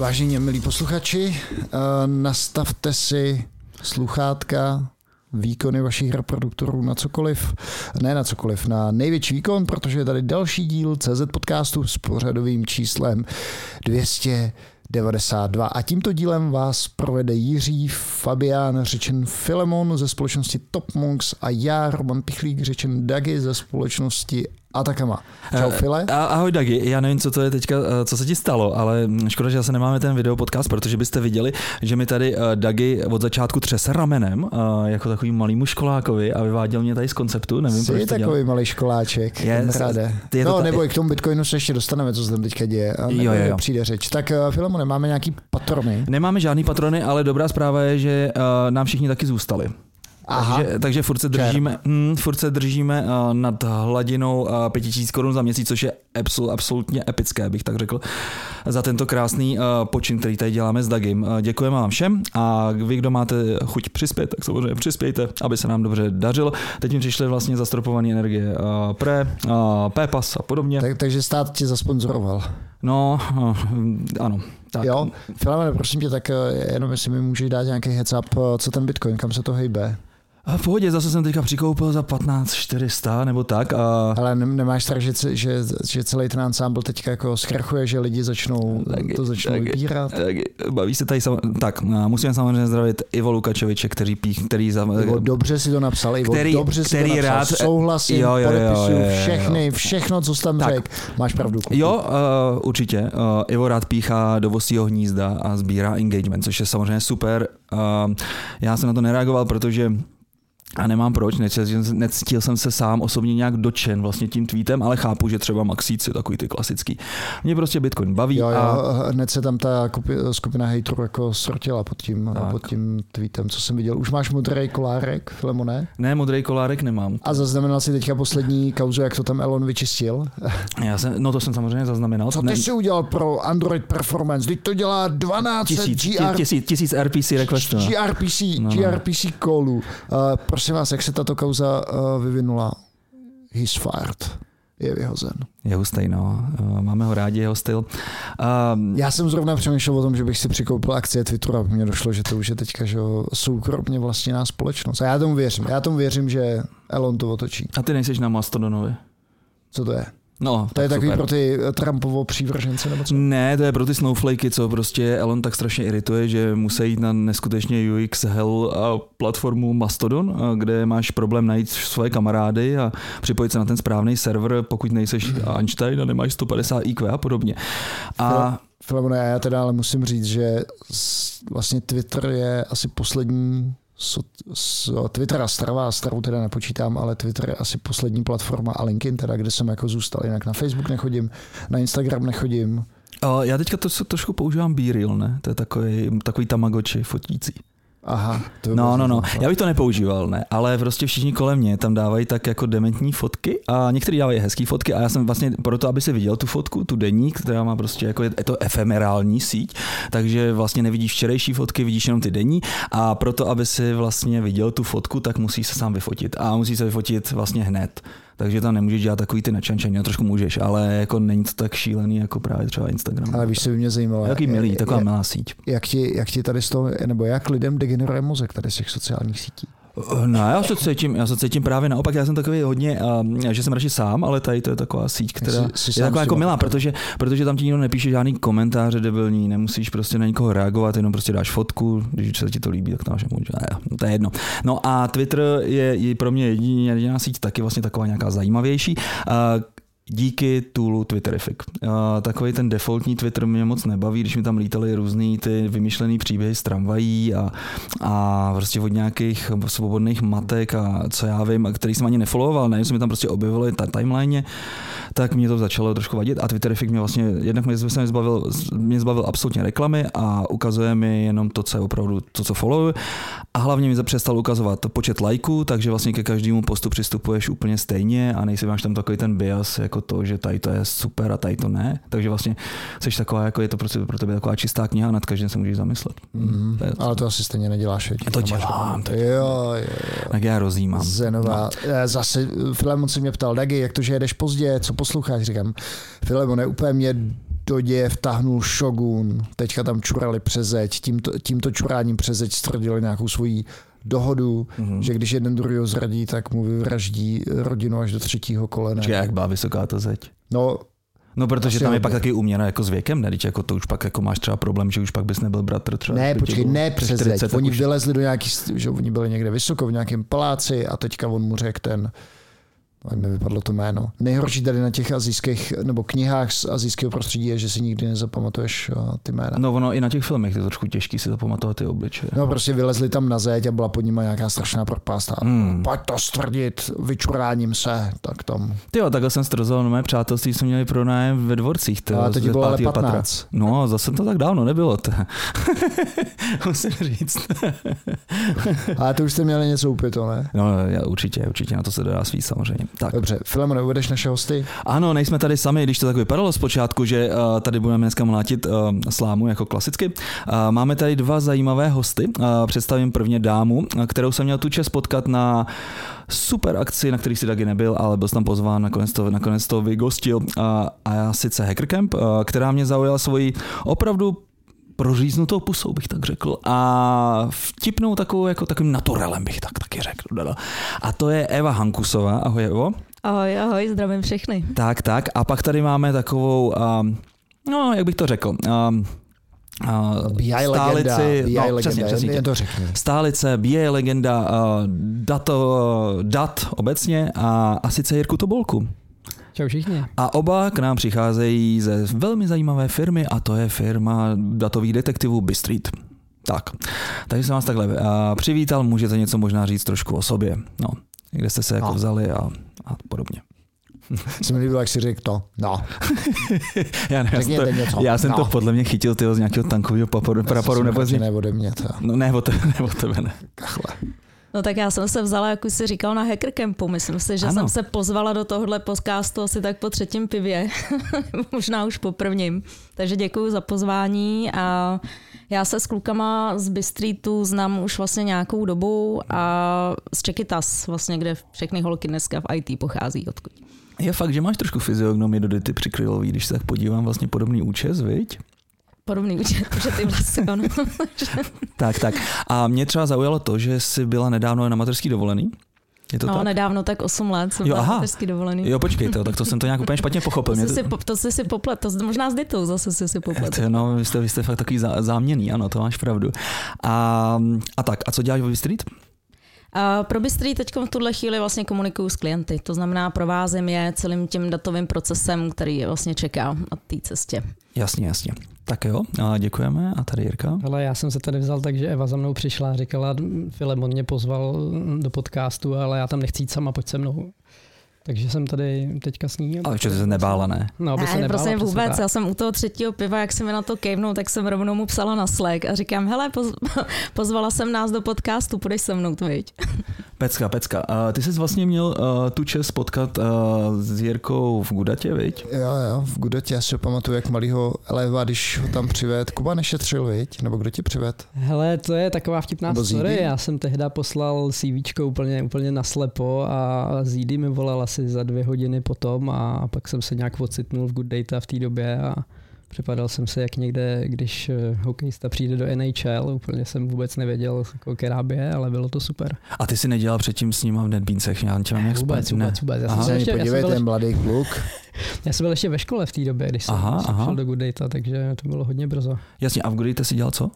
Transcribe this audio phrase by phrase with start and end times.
[0.00, 1.66] Vážení milí posluchači, eh,
[2.06, 3.44] nastavte si
[3.82, 4.90] sluchátka,
[5.32, 7.54] výkony vašich reproduktorů na cokoliv,
[8.02, 12.66] ne na cokoliv, na největší výkon, protože je tady další díl CZ podcastu s pořadovým
[12.66, 13.24] číslem
[13.84, 15.66] 292.
[15.66, 21.90] A tímto dílem vás provede Jiří Fabián, řečen Filemon ze společnosti Top Monks a já,
[21.90, 25.22] Roman Pichlík, řečen Dagi ze společnosti Atakama.
[25.58, 26.04] Čau, File.
[26.08, 29.08] Eh, ahoj Dagi, já nevím, co to je teďka, eh, co se ti stalo, ale
[29.28, 31.52] škoda, že zase nemáme ten video podcast, protože byste viděli,
[31.82, 34.48] že mi tady eh, Dagi od začátku třese ramenem,
[34.86, 38.26] jako takový malýmu školákovi a vyváděl mě tady z konceptu, nevím, Jsi proč to takový
[38.26, 38.44] dělal.
[38.44, 40.12] malý školáček, Je, ráde.
[40.34, 42.42] je to no, ta- nebo i k tomu Bitcoinu se ještě dostaneme, co se tam
[42.42, 42.92] teďka děje.
[42.92, 43.56] A Jo, jo, jo.
[43.56, 44.08] Přijde řeč.
[44.08, 46.04] Tak Filemone, máme nějaký patrony.
[46.08, 48.32] Nemáme žádný patrony, ale dobrá zpráva je, že
[48.70, 49.68] nám všichni taky zůstali.
[50.30, 50.56] Aha.
[50.56, 55.32] Takže, takže furt se držíme, hm, furt se držíme uh, nad hladinou uh, 5000 korun
[55.32, 58.00] za měsíc, což je absol, absolutně epické, bych tak řekl,
[58.66, 61.22] za tento krásný uh, počin, který tady děláme s Dagim.
[61.22, 65.68] Uh, děkujeme vám všem a vy, kdo máte chuť přispět, tak samozřejmě přispějte, aby se
[65.68, 66.52] nám dobře dařilo.
[66.80, 69.52] Teď mi přišly vlastně zastropované energie uh, Pre, uh,
[69.88, 70.80] PayPass a podobně.
[70.80, 72.42] Tak, takže stát tě zasponzoroval.
[72.82, 73.56] No, uh,
[74.20, 74.40] ano.
[74.70, 74.84] Tak.
[74.84, 76.34] Jo, Filemone, prosím tě, tak eh,
[76.72, 79.52] jenom jestli mi můžeš dát nějaký heads up, eh, co ten Bitcoin, kam se to
[79.52, 79.96] hejbe.
[80.52, 84.46] A v pohodě, zase jsem teďka přikoupil za 15 400 nebo tak a Ale ne,
[84.46, 85.58] nemáš strach, že, že,
[85.90, 89.64] že celý ten ensemble teďka jako zkrachuje, že lidi začnou Taky, to začnou taky.
[89.64, 90.10] vybírat?
[90.12, 90.36] Tak,
[90.70, 91.38] baví se tady sam...
[91.60, 94.82] Tak, musíme samozřejmě zdravit Ivo Lukačeviče, který pích, který za...
[95.02, 98.30] Ivo, dobře si to napsal, Ivo, Který- dobře si který to napsal, rád- souhlasím, Jo,
[98.36, 99.06] jo, jo, jo, jo, jo.
[99.22, 100.74] všechny, všechno, co jsi tam Tak.
[100.74, 101.60] řekl, máš pravdu.
[101.60, 101.74] kuku.
[101.76, 102.04] Jo,
[102.54, 103.00] uh, určitě.
[103.00, 103.08] Uh,
[103.48, 107.48] Ivo rád píchá do vosího hnízda a sbírá engagement, což je samozřejmě super.
[107.72, 107.78] Uh,
[108.60, 109.92] já jsem na to nereagoval, protože
[110.76, 114.96] a nemám proč, necítil, necítil jsem se sám osobně nějak dočen vlastně tím tweetem, ale
[114.96, 116.98] chápu, že třeba Maxíci, takový ty klasický.
[117.44, 118.82] Mě prostě Bitcoin baví Jo, a jo,
[119.12, 122.50] hned se tam ta kupi- skupina hejterů jako srotila pod tím, Tak.
[122.50, 123.98] pod tím tweetem, co jsem viděl.
[123.98, 125.88] Už máš modrý kolárek, Filemone?
[125.98, 127.18] ne, modrý kolárek nemám.
[127.22, 130.24] A zaznamenal si teďka poslední kauzu, jak to tam Elon vyčistil?
[130.84, 132.30] Já jsem, no to jsem samozřejmě zaznamenal.
[132.30, 134.48] Co Ne- ty jsi udělal pro Android Performance?
[134.48, 137.76] Teď to dělá 12 tisíc, GR, tisíc, tisíc RPC requestů.
[137.76, 137.86] no.
[137.86, 138.76] GRPC, No, no.
[138.76, 139.74] GRPC callů.
[139.74, 139.82] Uh,
[140.60, 142.72] prosím vás, jak se tato kauza uh, vyvinula?
[143.52, 144.38] He's fired.
[144.80, 145.32] Je vyhozen.
[145.64, 146.46] Je hustý, no.
[146.58, 147.84] Eh, Máme ho rádi, jeho styl.
[148.74, 151.86] Um, Já jsem zrovna přemýšlel o tom, že bych si přikoupil akcie Twitteru a mně
[151.86, 152.98] došlo, že to už je teďka že
[153.34, 155.00] soukromně vlastněná společnost.
[155.00, 155.64] A já tomu věřím.
[155.68, 157.68] Já tomu věřím, že Elon to otočí.
[157.76, 158.94] a ty nejseš na Mastodonovi.
[159.70, 160.06] Co to je?
[160.42, 161.18] No, To je tak takový super.
[161.18, 163.14] pro ty eh, Trumpovo přívržence nebo co?
[163.14, 167.00] Ne, to je pro ty snowflakey, co prostě Elon tak strašně irituje, že musí jít
[167.00, 173.52] na neskutečně UX hell a platformu Mastodon, kde máš problém najít svoje kamarády a připojit
[173.52, 177.54] se na ten správný server, pokud nejseš Einstein a nemáš 150 IQ a podobně.
[178.18, 180.60] A Filemone, já teda ale musím říct, že
[181.50, 187.48] vlastně Twitter je asi poslední so, so, Twitter a Strava, Stravu teda nepočítám, ale Twitter
[187.48, 191.30] je asi poslední platforma a LinkedIn teda, kde jsem jako zůstal, jinak na Facebook nechodím,
[191.70, 192.84] na Instagram nechodím.
[193.42, 195.38] já teďka to trošku používám B-Reel, ne?
[195.42, 197.52] To je takový, takový tamagotchi fotící.
[198.10, 198.40] Aha.
[198.60, 199.22] To No, no, no.
[199.40, 203.12] Já bych to nepoužíval, ne, ale prostě všichni kolem mě tam dávají tak jako dementní
[203.12, 206.46] fotky a někteří dávají hezké fotky a já jsem vlastně proto, aby si viděl tu
[206.46, 209.74] fotku, tu denní, která má prostě jako je to efemerální síť,
[210.10, 212.60] takže vlastně nevidíš včerejší fotky, vidíš jenom ty denní
[212.90, 216.78] a proto, aby si vlastně viděl tu fotku, tak musíš se sám vyfotit a musíš
[216.78, 218.02] se vyfotit vlastně hned.
[218.40, 221.74] Takže tam nemůžeš dělat takový ty načančení, no, trošku můžeš, ale jako není to tak
[221.74, 223.34] šílený jako právě třeba Instagram.
[223.34, 224.26] Ale víš, co by mě zajímalo.
[224.26, 225.54] Jaký milý, taková jak, milá síť.
[225.66, 228.90] jak, ti, jak ti tady z toho, nebo jak lidem degeneruje mozek tady z těch
[228.90, 229.66] sociálních sítí?
[230.26, 233.62] No, já se cítím, já se cítím právě naopak, já jsem takový hodně, uh, že
[233.62, 236.36] jsem radši sám, ale tady to je taková síť, která Jsi- jsi je taková jako
[236.36, 240.96] milá, protože, protože tam ti nikdo nepíše žádný komentáře debilní, nemusíš prostě na nikoho reagovat,
[240.96, 243.52] jenom prostě dáš fotku, když se ti to líbí, tak to máš může,
[243.90, 244.30] no, to je jedno.
[244.64, 248.94] No a Twitter je, je pro mě jediná, jediná síť taky vlastně taková nějaká zajímavější.
[250.12, 251.56] Díky toolu Twitterific.
[251.82, 251.90] Uh,
[252.22, 256.54] takový ten defaultní Twitter mě moc nebaví, když mi tam lítaly různý ty vymyšlený příběhy
[256.54, 257.50] z tramvají a,
[258.00, 262.68] a prostě od nějakých svobodných matek a co já vím, a který jsem ani nefollowoval,
[262.68, 264.44] ne, se mi tam prostě objevily ta timeline,
[265.14, 269.00] tak mě to začalo trošku vadit a Twitterific mě vlastně, jednak mě, jsem zbavil, mě
[269.00, 272.94] zbavil absolutně reklamy a ukazuje mi jenom to, co je opravdu to, co followuju
[273.54, 278.34] a hlavně mi přestal ukazovat počet lajků, takže vlastně ke každému postu přistupuješ úplně stejně
[278.34, 281.36] a nejsi máš tam takový ten bias, jako to, že tady to je super a
[281.36, 282.00] tady to ne.
[282.08, 282.56] Takže vlastně
[283.02, 285.76] jsi taková, jako je to prostě pro tebe taková čistá kniha nad každým se můžeš
[285.76, 286.16] zamyslet.
[286.32, 288.10] Mm, To je- ale to asi stejně neděláš.
[288.10, 288.18] veď?
[288.32, 290.28] To dělám, to Jo, jo, jo.
[290.30, 291.02] Tak já rozjímám.
[291.02, 291.70] Zenová.
[291.86, 291.92] No.
[292.08, 295.42] Zase Filemon se mě ptal, Dagi, jak to, že jedeš pozdě, co posloucháš?
[295.42, 295.74] Říkám,
[296.24, 297.14] Filemon, úplně mě
[297.66, 303.00] do děje vtahnul Shogun, teďka tam čurali přes zeď, tímto, tímto čuráním přes zeď stvrdili
[303.00, 303.64] nějakou svoji
[304.04, 305.00] dohodu, mm-hmm.
[305.00, 309.02] že když jeden druhý zradí, tak mu vyvraždí rodinu až do třetího kolena.
[309.02, 310.30] Čiže jak byla vysoká ta zeď?
[310.52, 310.78] No,
[311.36, 313.30] No, protože tam je pak taky uměna jako s věkem, ne?
[313.30, 315.96] Teď jako to už pak jako máš třeba problém, že už pak bys nebyl bratr
[315.96, 316.18] třeba.
[316.18, 317.40] ne, když počkej, ne přes 40, zeď.
[317.40, 320.96] tak Oni už- vylezli do nějaký, že oni byli někde vysoko v nějakém paláci a
[320.96, 322.12] teďka on mu řekl ten,
[323.08, 324.10] ať mi vypadlo to jméno.
[324.20, 328.90] Nejhorší tady na těch azijských, nebo knihách z azijského prostředí je, že si nikdy nezapamatuješ
[328.96, 329.50] uh, ty jména.
[329.58, 332.30] No ono i na těch filmech je to trošku těžký si zapamatovat ty obličeje.
[332.36, 335.82] No prostě vylezli tam na zeď a byla pod nimi nějaká strašná propast a Hmm.
[335.82, 338.74] pojď to stvrdit, vyčuráním se, tak tam.
[338.90, 342.02] Ty jo, takhle jsem strozoval mé přátelství, jsme měli pronájem ve dvorcích.
[342.02, 343.08] Tyjo, A to ti bylo ale pátýho patra.
[343.10, 343.46] 15.
[343.52, 344.96] No, zase to tak dávno nebylo.
[344.96, 345.10] To.
[346.66, 347.38] Musím říct.
[348.96, 350.50] Ale to už jste měli něco upito, ne?
[350.54, 352.84] No, já, určitě, určitě na to se dá svít samozřejmě.
[352.98, 353.14] Tak.
[353.14, 354.66] Dobře, Filemone, uvedeš naše hosty?
[354.86, 358.66] Ano, nejsme tady sami, když to tak vypadalo zpočátku, že uh, tady budeme dneska mlátit
[358.66, 358.72] uh,
[359.10, 360.06] slámu jako klasicky.
[360.06, 360.12] Uh,
[360.70, 362.26] máme tady dva zajímavé hosty.
[362.26, 365.66] Uh, představím prvně dámu, kterou jsem měl tu čest potkat na
[366.28, 369.66] super akci, na který si taky nebyl, ale byl jsem tam pozván, nakonec to, nakonec
[369.66, 370.36] to vygostil.
[370.36, 370.42] Uh,
[371.04, 373.52] a já sice Hacker Camp, uh, která mě zaujala svoji
[373.84, 374.36] opravdu
[375.00, 380.54] proříznutou pusou, bych tak řekl, a vtipnou takovou, jako takovým naturelem, bych tak taky řekl.
[381.02, 382.38] A to je Eva Hankusová.
[382.38, 382.92] Ahoj, Evo.
[383.22, 384.64] Ahoj, ahoj, zdravím všechny.
[384.74, 385.28] Tak, tak.
[385.34, 387.18] A pak tady máme takovou, um,
[387.70, 389.04] no, jak bych to řekl, um,
[389.84, 392.54] uh, BI legenda, BI no, legenda, přesně, to.
[392.94, 394.46] Stálice, BI legenda, uh,
[395.24, 398.88] dato, dat obecně a, a sice Jirku Tobolku.
[399.60, 400.04] Čau všichni.
[400.16, 405.40] A oba k nám přicházejí ze velmi zajímavé firmy a to je firma datových detektivů
[405.40, 405.90] Bistreet.
[406.46, 406.70] Tak,
[407.28, 407.92] takže jsem vás takhle uh,
[408.36, 410.88] přivítal, můžete něco možná říct trošku o sobě, no,
[411.30, 411.94] kde jste se jako No.
[411.94, 412.48] vzali a,
[412.84, 413.42] a podobně.
[414.42, 415.42] Se mi líbilo, jak si řekl to.
[415.58, 415.80] No,
[417.10, 418.00] Já, ne, já, jsem řekněte to, něco.
[418.02, 418.36] já jsem no.
[418.36, 421.18] to podle mě chytil tyho, z nějakého tankového paporu, praporu nebo z z...
[421.18, 421.84] Ne ode mě, to.
[422.00, 423.32] No ne, o tebe, ne, o tebe ne.
[423.54, 424.12] Kachle.
[424.54, 426.88] No tak já jsem se vzala, jak už jsi říkal, na Hacker Campu.
[426.88, 427.54] Myslím si, že Ano.
[427.54, 430.68] jsem se pozvala do tohohle podcastu asi tak po třetím pivě,
[431.52, 432.62] možná už po prvním.
[432.94, 435.00] Takže děkuji za pozvání a
[435.50, 441.18] já se s klukama z Bistreetu znám už vlastně nějakou dobu a z Čekytas, vlastně,
[441.18, 443.52] kde všechny holky dneska v IT pochází odkud.
[443.98, 447.62] Je fakt, že máš trošku fyziognomii do Dity přikrylový, když se tak podívám, vlastně podobný
[447.62, 448.38] účes, viď?
[449.10, 450.64] Podobný účet, že ty vlasy, ano.
[451.76, 452.14] Tak, tak.
[452.46, 455.50] A mě třeba zaujalo to, že jsi byla nedávno na mateřský dovolený.
[456.12, 456.44] Je to No, tak?
[456.44, 458.02] nedávno tak 8 let jsem Jo, aha.
[458.26, 458.68] dovolený.
[458.70, 460.54] Jo, počkejte, tak to jsem to nějak úplně špatně pochopil.
[460.56, 463.08] To jsi, si, po- to jsi si poplet, to jsi- možná s Ditou zase jsi
[463.08, 463.56] si poplet.
[463.56, 466.30] to, no, vy jste, vy jste fakt takový zá, záměný, ano, to máš pravdu.
[466.84, 467.38] A,
[467.76, 468.84] a tak, a co děláš ve Street?
[469.72, 473.92] A pro Bystry teď v tuhle chvíli vlastně komunikuju s klienty, to znamená provázím je
[473.96, 477.42] celým tím datovým procesem, který je vlastně čeká na té cestě.
[477.76, 478.32] Jasně, jasně.
[478.70, 479.92] Tak jo, a děkujeme.
[479.96, 480.58] A tady Jirka.
[480.64, 483.16] Ale já jsem se tady vzal tak, že Eva za mnou přišla a říkala,
[483.50, 487.30] Filemon mě pozval do podcastu, ale já tam nechci jít sama, pojď se mnou.
[488.02, 489.60] Takže jsem tady teďka s ní.
[489.64, 490.66] Ale ještě se nebála, ne?
[490.78, 491.98] No, aby se Ne, nebála, prostě přesně vůbec, tak.
[491.98, 494.74] já jsem u toho třetího piva, jak si mi na to kejvnul, tak jsem rovnou
[494.74, 496.52] mu psala na Slack a říkám, hele, poz,
[497.14, 499.54] pozvala jsem nás do podcastu, půjdeš se mnou, viď?
[500.18, 500.80] Pecka, pecka.
[500.80, 503.24] A ty jsi vlastně měl uh, tu čest potkat uh,
[503.80, 505.46] s Jirkou v Gudatě, viď?
[505.52, 509.30] Jo, jo, v Gudotě, já si pamatuju, jak malýho Eleva, když ho tam přived.
[509.30, 510.42] Kuba nešetřil, viď?
[510.42, 511.24] Nebo kdo ti přived?
[511.32, 513.08] Hele, to je taková vtipná Nebo story.
[513.10, 513.22] Zídy?
[513.22, 518.44] Já jsem tehda poslal CVčko úplně, úplně naslepo a Zídy mi volal asi za dvě
[518.44, 522.14] hodiny potom a pak jsem se nějak ocitnul v Good Data v té době a
[522.68, 527.64] připadal jsem se jak někde, když eh, hokejista přijde do NHL, úplně jsem vůbec nevěděl,
[527.72, 529.36] jako která by je, ale bylo to super.
[529.58, 532.60] A ty si nedělal předtím s ním v NetBeansech, já tě mám nějak Vůbec, vůbec,
[532.60, 532.82] vůbec.
[532.82, 533.04] Já Aha.
[533.04, 534.46] jsem, ještě, já, jsem podívej, ten mladý kluk.
[535.24, 537.24] já jsem byl ještě ve škole v té době, když jsem, Aha, jsem aha.
[537.24, 539.16] šel do Good Data, takže to bylo hodně brzo.
[539.40, 540.50] Jasně, a v Gudate si dělal co?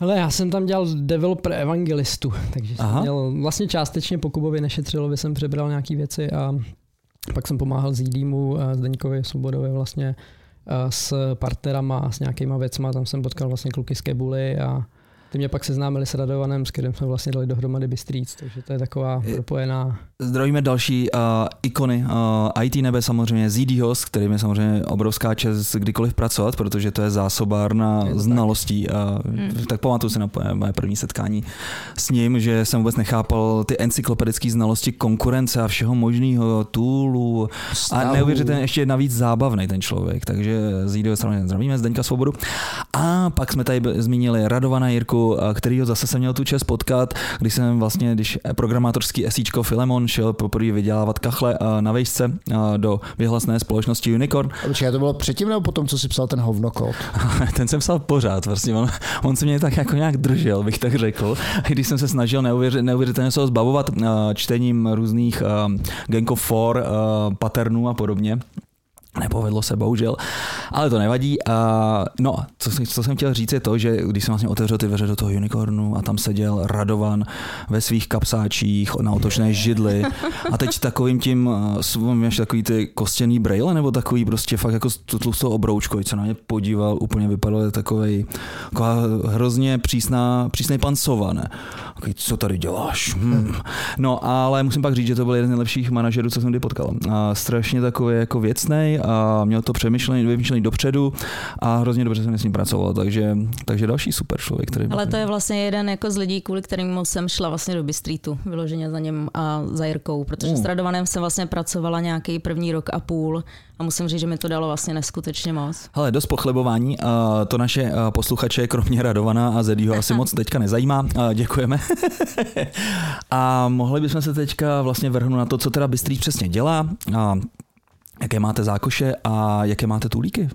[0.00, 2.92] Hele, já jsem tam dělal developer evangelistu, takže Aha.
[2.92, 6.54] jsem měl vlastně částečně po Kubovi Nešetřilovi jsem přebral nějaké věci a
[7.34, 10.16] pak jsem pomáhal Zídýmu, a Zdeňkovi Svobodovi vlastně
[10.66, 14.84] a s partnerama a s nějakýma věcma, tam jsem potkal vlastně kluky z Kebuly a
[15.32, 18.72] ty mě pak seznámili s Radovanem, s kterým jsme vlastně dali dohromady Bystříc, takže to
[18.72, 21.20] je taková Je- propojená Zdravíme další uh,
[21.62, 22.04] ikony
[22.56, 27.02] uh, IT nebe samozřejmě ZD Host, kterým je samozřejmě obrovská čest kdykoliv pracovat, protože to
[27.02, 28.86] je zásobárna Je znalostí.
[28.88, 28.94] Uh,
[29.38, 29.64] Hmm.
[29.68, 31.44] Tak pamatuju si na moje- první setkání
[31.98, 37.48] s ním, že jsem vůbec nechápal ty encyklopedické znalosti konkurence a všeho možného, toolů
[37.92, 42.32] a neuvěřitelně ještě navíc zábavný ten člověk, takže ZD Host samozřejmě zdravíme, Zdeňka Svobodu.
[42.92, 47.54] A pak jsme tady zmínili Radovana Jirku, kterýho zase jsem měl tu čest potkat, když
[47.54, 52.32] jsem vlastně, když programátorský esíčko Filemon on šel poprvé vydělávat kachle na vejšce
[52.76, 54.50] do vyhlasné společnosti Unicorn.
[54.66, 56.94] Počkej, to bylo předtím nebo potom, co si psal ten hovnokód?
[57.56, 58.88] ten jsem psal pořád, prostě on,
[59.22, 61.34] on se mě tak jako nějak držel, bych tak řekl.
[61.68, 63.90] Když jsem se snažil neuvěřit, neuvěřitelně se ho zbavovat
[64.34, 65.42] čtením různých
[66.06, 66.84] Gang of Four
[67.38, 68.38] patternů a podobně,
[69.18, 70.16] Nepovedlo se, bohužel,
[70.72, 71.38] ale to nevadí.
[71.48, 71.54] Uh,
[72.20, 75.06] no, co, co jsem chtěl říct je to, že když jsem vlastně otevřel ty dveře
[75.06, 77.24] do toho unicornu a tam seděl Radovan
[77.70, 80.02] ve svých kapsáčích na otočné židli
[80.52, 81.46] a teď takovým tím,
[81.96, 86.16] uh, máš takový ty kostěný braille nebo takový prostě fakt jako tu tlustou obroučkou, co
[86.16, 88.26] na mě podíval, úplně vypadal takový
[89.26, 91.48] hrozně přísná, přísný pan Sova, ne?
[91.94, 93.14] Takový, co tady děláš?
[93.14, 93.54] Hmm.
[93.98, 96.60] No, ale musím pak říct, že to byl jeden z nejlepších manažerů, co jsem kdy
[96.60, 96.90] potkal.
[97.10, 101.12] A strašně takový jako věcný a měl to přemýšlený, vymýšlený dopředu
[101.58, 104.70] a hrozně dobře jsem s ním pracoval, takže, takže další super člověk.
[104.70, 107.82] Který Ale to je vlastně jeden jako z lidí, kvůli kterým jsem šla vlastně do
[107.82, 110.62] Bystreetu, vyloženě za něm a za Jirkou, protože uh.
[110.62, 113.44] s Radovanem jsem vlastně pracovala nějaký první rok a půl
[113.78, 115.90] a musím říct, že mi to dalo vlastně neskutečně moc.
[115.92, 116.96] Hele, dost pochlebování.
[117.48, 121.06] To naše posluchače, kromě Radovana a Zedího, asi moc teďka nezajímá.
[121.34, 121.80] Děkujeme.
[123.30, 126.88] a mohli bychom se teďka vlastně vrhnout na to, co teda Bystrý přesně dělá
[128.22, 130.48] jaké máte zákoše a jaké máte tulíky?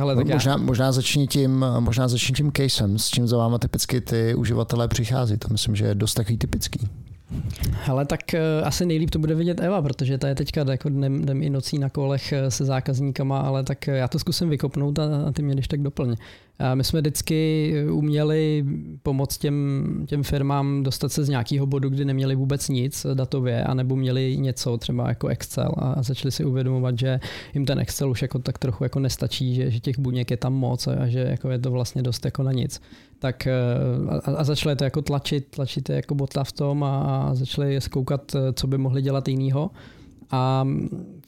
[0.00, 0.58] Ale tak možná, já...
[0.58, 5.36] možná, začni tím, možná začni tím casem, s čím za váma typicky ty uživatelé přichází.
[5.36, 6.88] To myslím, že je dost takový typický.
[7.88, 11.22] Ale tak uh, asi nejlíp to bude vidět Eva, protože ta je teďka jako dnem,
[11.22, 15.02] dnem i nocí na kolech eh, se zákazníkama, ale tak já to zkusím vykopnout a,
[15.28, 16.16] a ty mě když tak doplň.
[16.74, 18.64] My jsme vždycky uměli
[19.02, 23.96] pomoct těm, těm firmám dostat se z nějakého bodu, kdy neměli vůbec nic datově, anebo
[23.96, 27.20] měli něco třeba jako Excel a začali si uvědomovat, že
[27.54, 30.54] jim ten Excel už jako tak trochu jako nestačí, že, že těch buněk je tam
[30.54, 32.80] moc a že jako je to vlastně dost jako na nic.
[33.18, 37.80] Tak a, a začali to jako tlačit, tlačit jako bota v tom a, a začali
[37.80, 39.70] zkoukat, co by mohli dělat jinýho.
[40.30, 40.66] A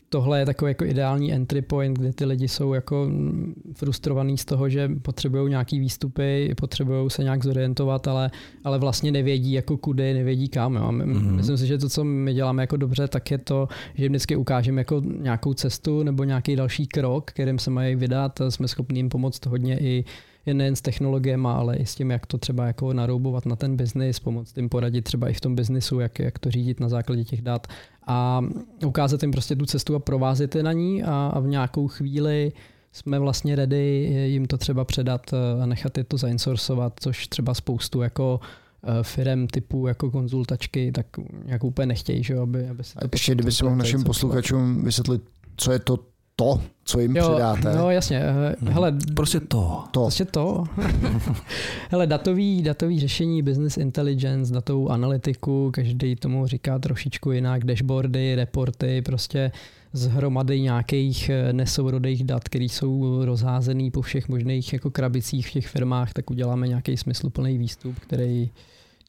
[0.08, 3.10] tohle je takový jako ideální entry point, kde ty lidi jsou jako
[3.72, 8.30] frustrovaní z toho, že potřebují nějaký výstupy, potřebují se nějak zorientovat, ale,
[8.64, 10.74] ale vlastně nevědí jako kudy, nevědí kam.
[10.74, 10.92] Jo.
[10.92, 11.32] My, mm-hmm.
[11.32, 14.36] Myslím si, že to, co my děláme jako dobře, tak je to, že jim vždycky
[14.36, 18.40] ukážeme jako nějakou cestu nebo nějaký další krok, kterým se mají vydat.
[18.48, 20.04] Jsme schopni jim pomoct hodně i
[20.46, 23.76] je nejen s technologiemi, ale i s tím, jak to třeba jako naroubovat na ten
[23.76, 27.24] biznis, pomoct jim poradit třeba i v tom biznisu, jak, jak to řídit na základě
[27.24, 27.66] těch dat
[28.06, 28.44] a
[28.86, 32.52] ukázat jim prostě tu cestu a provázet je na ní a, a v nějakou chvíli
[32.92, 38.02] jsme vlastně ready jim to třeba předat a nechat je to zainsourcovat, což třeba spoustu
[38.02, 38.40] jako
[38.84, 41.06] eh, firem typu jako konzultačky, tak
[41.44, 42.98] nějak úplně nechtějí, že aby, aby se...
[42.98, 45.22] A ještě kdyby si mohl našim posluchačům vysvětlit,
[45.56, 45.98] co je to
[46.36, 47.76] to, co jim jo, předáte.
[47.76, 48.72] No jasně, eh, mhm.
[48.72, 49.84] hele, prostě to.
[49.90, 50.00] to.
[50.00, 50.64] Prostě to.
[51.90, 59.02] hele, datový, datový řešení, business intelligence, datovou analytiku, každý tomu říká trošičku jinak, dashboardy, reporty,
[59.02, 59.52] prostě
[59.92, 65.52] z hromady nějakých eh, nesourodých dat, které jsou rozházený po všech možných jako krabicích v
[65.52, 68.50] těch firmách, tak uděláme nějaký smysluplný výstup, který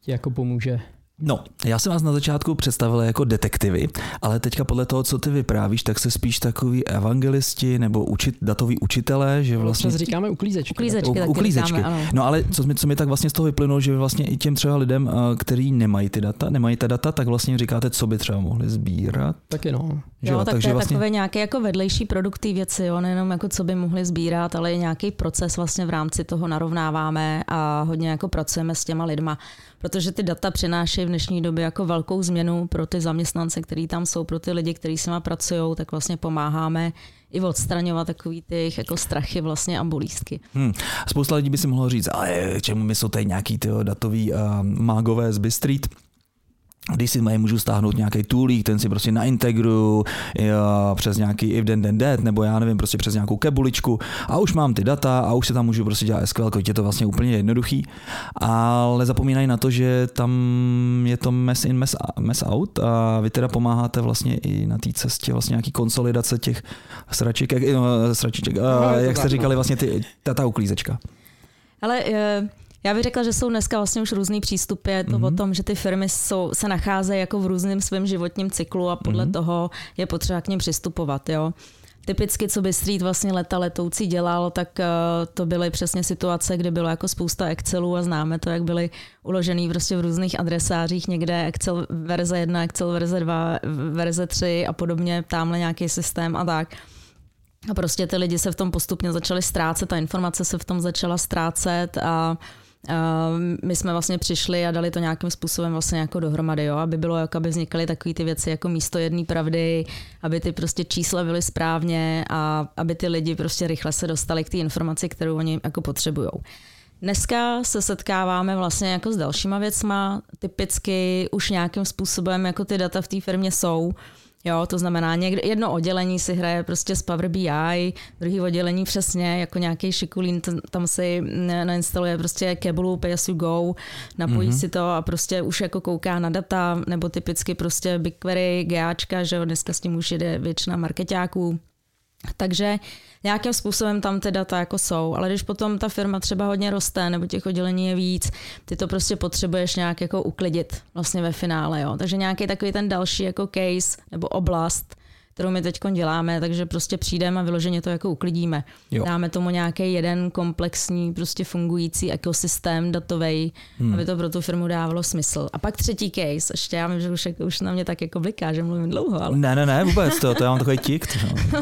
[0.01, 0.79] ti jako pomůže
[1.19, 3.87] No, já jsem vás na začátku představil jako detektivy,
[4.21, 8.79] ale teďka podle toho, co ty vyprávíš, tak se spíš takový evangelisti nebo učit, datoví
[8.79, 9.91] učitelé, že vlastně...
[9.91, 10.73] No, říkáme uklízečky.
[10.73, 11.67] Uklízečky, u, uklízečky.
[11.67, 12.07] Říkáme, ano.
[12.13, 14.55] No ale co mi, co mi tak vlastně z toho vyplynulo, že vlastně i těm
[14.55, 18.17] třeba lidem, eh, kteří nemají ty data, nemají ta data, tak vlastně říkáte, co by
[18.17, 19.35] třeba mohli sbírat.
[19.49, 20.01] Taky no.
[20.21, 20.95] Že jo, tak takže to je vlastně...
[20.95, 24.77] takové nějaké jako vedlejší produkty věci, jo, nejenom jako co by mohli sbírat, ale i
[24.77, 29.37] nějaký proces vlastně v rámci toho narovnáváme a hodně jako pracujeme s těma lidma
[29.83, 34.05] protože ty data přinášejí v dnešní době jako velkou změnu pro ty zaměstnance, kteří tam
[34.05, 36.91] jsou, pro ty lidi, kteří s nimi pracují, tak vlastně pomáháme
[37.31, 40.39] i odstraňovat takový ty jako strachy vlastně a bolístky.
[40.53, 40.73] Hmm.
[41.07, 44.39] Spousta lidí by si mohlo říct, ale čemu my jsou tady nějaký ty datový uh,
[44.63, 45.87] mágové z Bystreet,
[46.91, 50.03] když si mají můžu stáhnout nějaký toolík, ten si prostě naintegruju
[50.39, 54.37] jo, přes nějaký if then then that, nebo já nevím, prostě přes nějakou kebuličku a
[54.37, 57.05] už mám ty data a už se tam můžu prostě dělat SQL, je to vlastně
[57.05, 57.85] úplně jednoduchý,
[58.35, 60.31] ale zapomínají na to, že tam
[61.05, 64.89] je to mess in, mess, mess out a vy teda pomáháte vlastně i na té
[64.93, 66.63] cestě vlastně nějaký konsolidace těch
[67.11, 70.99] sraček, no, sračiček, no, jak jste říkali vlastně ty, ta, ta uklízečka.
[71.81, 74.91] Ale uh já bych řekla, že jsou dneska vlastně už různý přístupy.
[74.91, 75.25] Je to mm-hmm.
[75.25, 78.95] o tom, že ty firmy jsou, se nacházejí jako v různém svém životním cyklu a
[78.95, 79.31] podle mm-hmm.
[79.31, 81.29] toho je potřeba k ním přistupovat.
[81.29, 81.53] Jo.
[82.05, 84.85] Typicky, co by Street vlastně leta letoucí dělal, tak uh,
[85.33, 88.89] to byly přesně situace, kdy bylo jako spousta Excelů a známe to, jak byly
[89.23, 93.59] uložený prostě v různých adresářích, někde Excel verze 1, Excel verze 2,
[93.91, 96.75] verze 3 a podobně, tamhle nějaký systém a tak.
[97.71, 100.81] A prostě ty lidi se v tom postupně začali ztrácet, ta informace se v tom
[100.81, 102.37] začala ztrácet a
[103.63, 107.17] my jsme vlastně přišli a dali to nějakým způsobem vlastně jako dohromady, jo, aby bylo,
[107.17, 109.85] jako aby vznikaly takové ty věci jako místo jedné pravdy,
[110.21, 114.49] aby ty prostě čísla byly správně a aby ty lidi prostě rychle se dostali k
[114.49, 116.29] té informaci, kterou oni jako potřebují.
[117.01, 123.01] Dneska se setkáváme vlastně jako s dalšíma věcma, typicky už nějakým způsobem jako ty data
[123.01, 123.91] v té firmě jsou,
[124.45, 129.39] Jo, to znamená, někde, jedno oddělení si hraje prostě z Power BI, druhý oddělení přesně
[129.39, 131.21] jako nějaký šikulín, tam si
[131.63, 133.75] nainstaluje prostě Cable Pay as you go,
[134.17, 134.59] napojí mm-hmm.
[134.59, 139.35] si to a prostě už jako kouká na data, nebo typicky prostě BigQuery, GAčka, že
[139.35, 141.59] jo, dneska s tím už jede většina marketáků.
[142.37, 142.79] Takže
[143.23, 147.09] nějakým způsobem tam ty data jako jsou, ale když potom ta firma třeba hodně roste
[147.09, 148.31] nebo těch oddělení je víc,
[148.65, 151.95] ty to prostě potřebuješ nějak jako uklidit vlastně ve finále, jo.
[151.97, 154.95] Takže nějaký takový ten další jako case nebo oblast,
[155.33, 158.63] kterou my teď děláme, takže prostě přijdeme a vyloženě to jako uklidíme.
[158.91, 159.05] Jo.
[159.05, 163.93] Dáme tomu nějaký jeden komplexní, prostě fungující ekosystém datový, hmm.
[163.93, 165.49] aby to pro tu firmu dávalo smysl.
[165.53, 168.53] A pak třetí case, ještě já vím, že už, už na mě tak jako bliká,
[168.53, 169.23] že mluvím dlouho.
[169.23, 169.37] Ale...
[169.37, 171.17] Ne, ne, ne, vůbec, to, to já mám takový tikt.
[171.23, 171.61] No.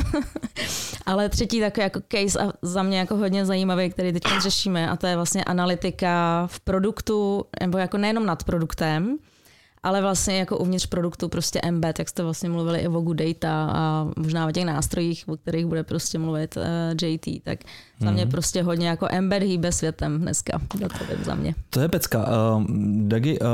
[1.05, 4.95] ale třetí takový jako case a za mě jako hodně zajímavý, který teď řešíme a
[4.95, 9.17] to je vlastně analytika v produktu, nebo jako nejenom nad produktem,
[9.83, 13.71] ale vlastně jako uvnitř produktu prostě embed, jak jste vlastně mluvili i o Good Data
[13.73, 16.63] a možná o těch nástrojích, o kterých bude prostě mluvit uh,
[17.03, 17.59] eh, JT, tak
[17.99, 18.13] za hmm.
[18.13, 18.31] mě mhm.
[18.31, 20.77] prostě hodně jako embed hýbe světem dneska, to
[21.23, 21.55] za mě.
[21.69, 22.25] To je pecka.
[22.55, 22.65] Uh,
[23.07, 23.47] Dagi, uh,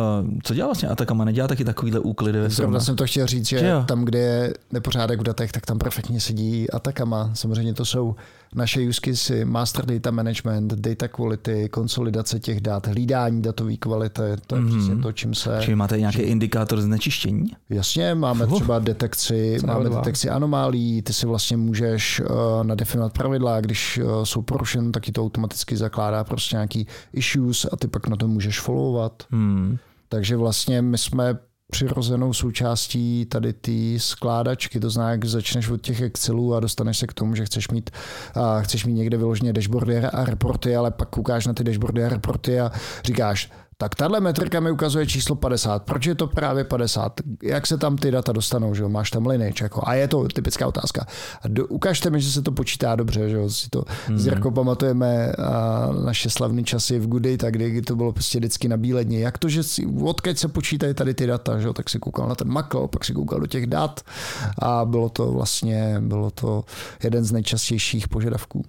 [0.43, 1.25] co dělá vlastně Atakama?
[1.25, 4.53] Nedělá taky takovýhle úklidy ve Zrovna jsem to chtěl říct, že, že tam, kde je
[4.71, 7.31] nepořádek v datech, tak tam perfektně sedí Atakama.
[7.33, 8.15] Samozřejmě to jsou
[8.55, 14.55] naše use case, master data management, data quality, konsolidace těch dat, hlídání datové kvality, to
[14.55, 14.77] je mm-hmm.
[14.77, 15.57] přesně to, čím se...
[15.61, 16.31] Čili máte nějaký čím...
[16.31, 17.45] indikátor znečištění?
[17.69, 22.27] Jasně, máme uh, třeba detekci, máme detekci anomálí, ty si vlastně můžeš uh,
[22.63, 27.75] nadefinovat pravidla, když uh, jsou porušen, tak ti to automaticky zakládá prostě nějaký issues a
[27.75, 29.23] ty pak na to můžeš followovat.
[29.31, 29.77] Hmm.
[30.09, 31.37] Takže vlastně my jsme
[31.71, 34.79] přirozenou součástí tady ty skládačky.
[34.79, 37.89] To znamená, jak začneš od těch Excelů a dostaneš se k tomu, že chceš mít,
[38.35, 42.09] a chceš mít někde vyloženě dashboardy a reporty, ale pak koukáš na ty dashboardy a
[42.09, 42.71] reporty a
[43.03, 45.83] říkáš, tak tahle metrika mi ukazuje číslo 50.
[45.83, 47.13] Proč je to právě 50?
[47.43, 48.73] Jak se tam ty data dostanou?
[48.73, 49.63] Že Máš tam lineage.
[49.63, 49.81] Jako.
[49.85, 51.05] A je to typická otázka.
[51.47, 53.29] Do, ukažte mi, že se to počítá dobře.
[53.29, 54.17] Že Si to mm-hmm.
[54.17, 58.67] s Jirkou pamatujeme a naše slavné časy v Good Data, kdy to bylo prostě vždycky
[58.67, 59.19] na bíledně.
[59.19, 61.59] Jak to, že si, odkud se počítají tady ty data?
[61.59, 61.73] Že?
[61.73, 64.01] Tak si koukal na ten makro, pak si koukal do těch dat
[64.59, 66.63] a bylo to vlastně bylo to
[67.03, 68.65] jeden z nejčastějších požadavků.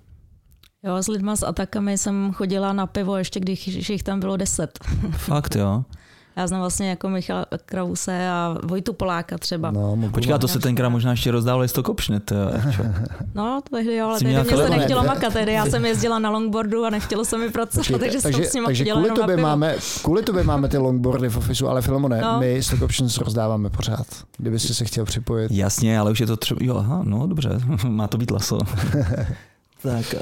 [0.82, 4.78] Jo, s lidma s atakami jsem chodila na pivo, ještě když jich tam bylo deset.
[5.16, 5.84] Fakt jo?
[6.36, 9.70] Já znám vlastně jako Michala Krause a Vojtu Poláka třeba.
[9.70, 12.32] No, Počká, to se tenkrát možná ještě rozdávalo to kopšnet.
[13.34, 15.32] no, tehdy jo, ale tehdy mě se nechtělo makat.
[15.32, 18.50] Tehdy já jsem jezdila na longboardu a nechtělo se mi pracovat, Počkej, takže, takže jsem
[18.50, 22.20] s nimi takže kvůli tobě, máme, kvůli tobě máme ty longboardy v ofisu, ale Filmone,
[22.20, 22.40] no.
[22.40, 25.52] my stock options rozdáváme pořád, kdyby si se chtěl připojit.
[25.52, 27.50] Jasně, ale už je to třeba, jo, aha, no dobře,
[27.88, 28.58] má to být laso.
[29.82, 30.14] tak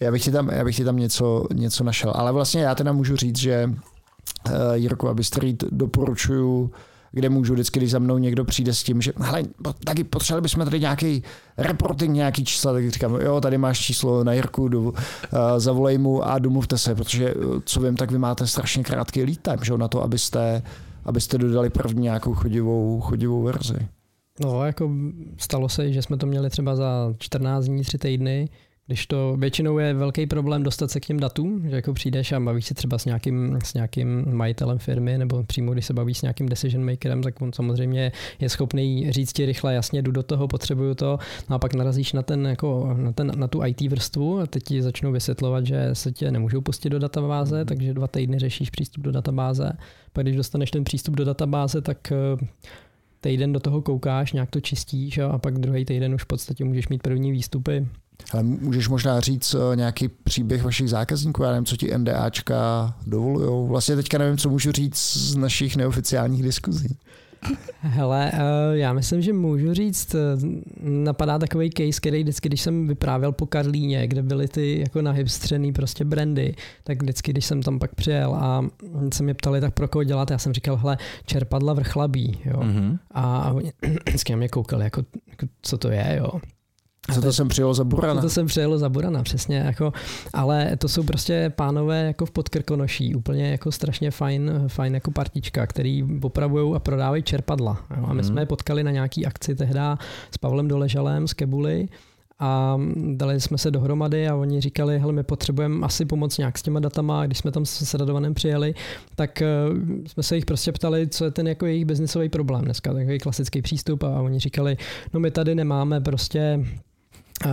[0.00, 2.12] já bych ti tam, já bych ti tam něco, něco našel.
[2.14, 6.70] Ale vlastně já teda můžu říct, že uh, Jirku Street doporučuju
[7.12, 9.42] kde můžu vždycky, když za mnou někdo přijde s tím, že hele,
[9.84, 11.22] taky potřebovali bychom tady nějaký
[11.56, 14.94] reporting, nějaký čísla, tak říkám, jo, tady máš číslo na Jirku, jdu, uh,
[15.56, 19.38] zavolej mu a domluvte se, protože eh, co vím, tak vy máte strašně krátký lead
[19.42, 20.62] time, že, na to, abyste,
[21.04, 23.88] abyste dodali první nějakou chodivou, chodivou verzi.
[24.44, 24.90] No, jako
[25.36, 28.48] stalo se, že jsme to měli třeba za 14 dní, 3 týdny,
[28.88, 32.40] když to většinou je velký problém dostat se k těm datům, že jako přijdeš a
[32.40, 36.22] bavíš se třeba s nějakým, s nějakým majitelem firmy, nebo přímo když se bavíš s
[36.22, 40.48] nějakým decision makerem, tak on samozřejmě je schopný říct ti rychle, jasně, jdu do toho,
[40.48, 41.18] potřebuju to,
[41.50, 44.62] no a pak narazíš na, ten, jako, na, ten, na tu IT vrstvu a teď
[44.62, 47.66] ti začnou vysvětlovat, že se tě nemůžou pustit do databáze, mm.
[47.66, 49.72] takže dva týdny řešíš přístup do databáze.
[50.12, 52.46] Pak když dostaneš ten přístup do databáze, tak eh,
[53.20, 56.88] týden do toho koukáš, nějak to čistíš a pak druhý týden už v podstatě můžeš
[56.88, 57.86] mít první výstupy
[58.32, 63.68] ale můžeš možná říct eh, nějaký příběh vašich zákazníků, já nevím, co ti NDAčka dovolují.
[63.68, 66.96] Vlastně teďka nevím, co můžu říct z našich neoficiálních diskuzí.
[67.80, 68.38] Hele, eh,
[68.72, 70.18] já myslím, že můžu říct, eh,
[70.80, 75.72] napadá takový case, který vždycky, když jsem vyprávěl po Karlíně, kde byly ty jako nahybstřený
[75.72, 76.54] prostě brandy,
[76.84, 78.66] tak vždycky, když jsem tam pak přijel a
[79.14, 82.60] se mě ptali, tak pro koho dělat, já jsem říkal, hele, čerpadla vrchlabí, jo.
[82.60, 82.98] Mm-hmm.
[83.10, 83.54] A
[84.08, 86.40] vždycky na mě koukali, jako, jako, co to je, jo.
[87.14, 88.14] Co to jsem přijel za Burana?
[88.14, 89.56] Co to jsem přijel za Burana, přesně.
[89.56, 89.92] Jako,
[90.32, 95.66] ale to jsou prostě pánové jako v podkrkonoší, úplně jako strašně fajn, fajn jako partička,
[95.66, 97.78] který opravují a prodávají čerpadla.
[97.96, 98.04] Jo.
[98.06, 98.28] A my hmm.
[98.28, 99.80] jsme je potkali na nějaký akci tehdy
[100.30, 101.88] s Pavlem Doležalem z Kebuly
[102.40, 102.80] a
[103.16, 106.80] dali jsme se dohromady a oni říkali, hele, my potřebujeme asi pomoct nějak s těma
[106.80, 108.74] datama a když jsme tam s Radovanem přijeli,
[109.14, 109.42] tak
[110.06, 113.62] jsme se jich prostě ptali, co je ten jako jejich biznisový problém dneska, takový klasický
[113.62, 114.76] přístup a oni říkali,
[115.12, 116.64] no my tady nemáme prostě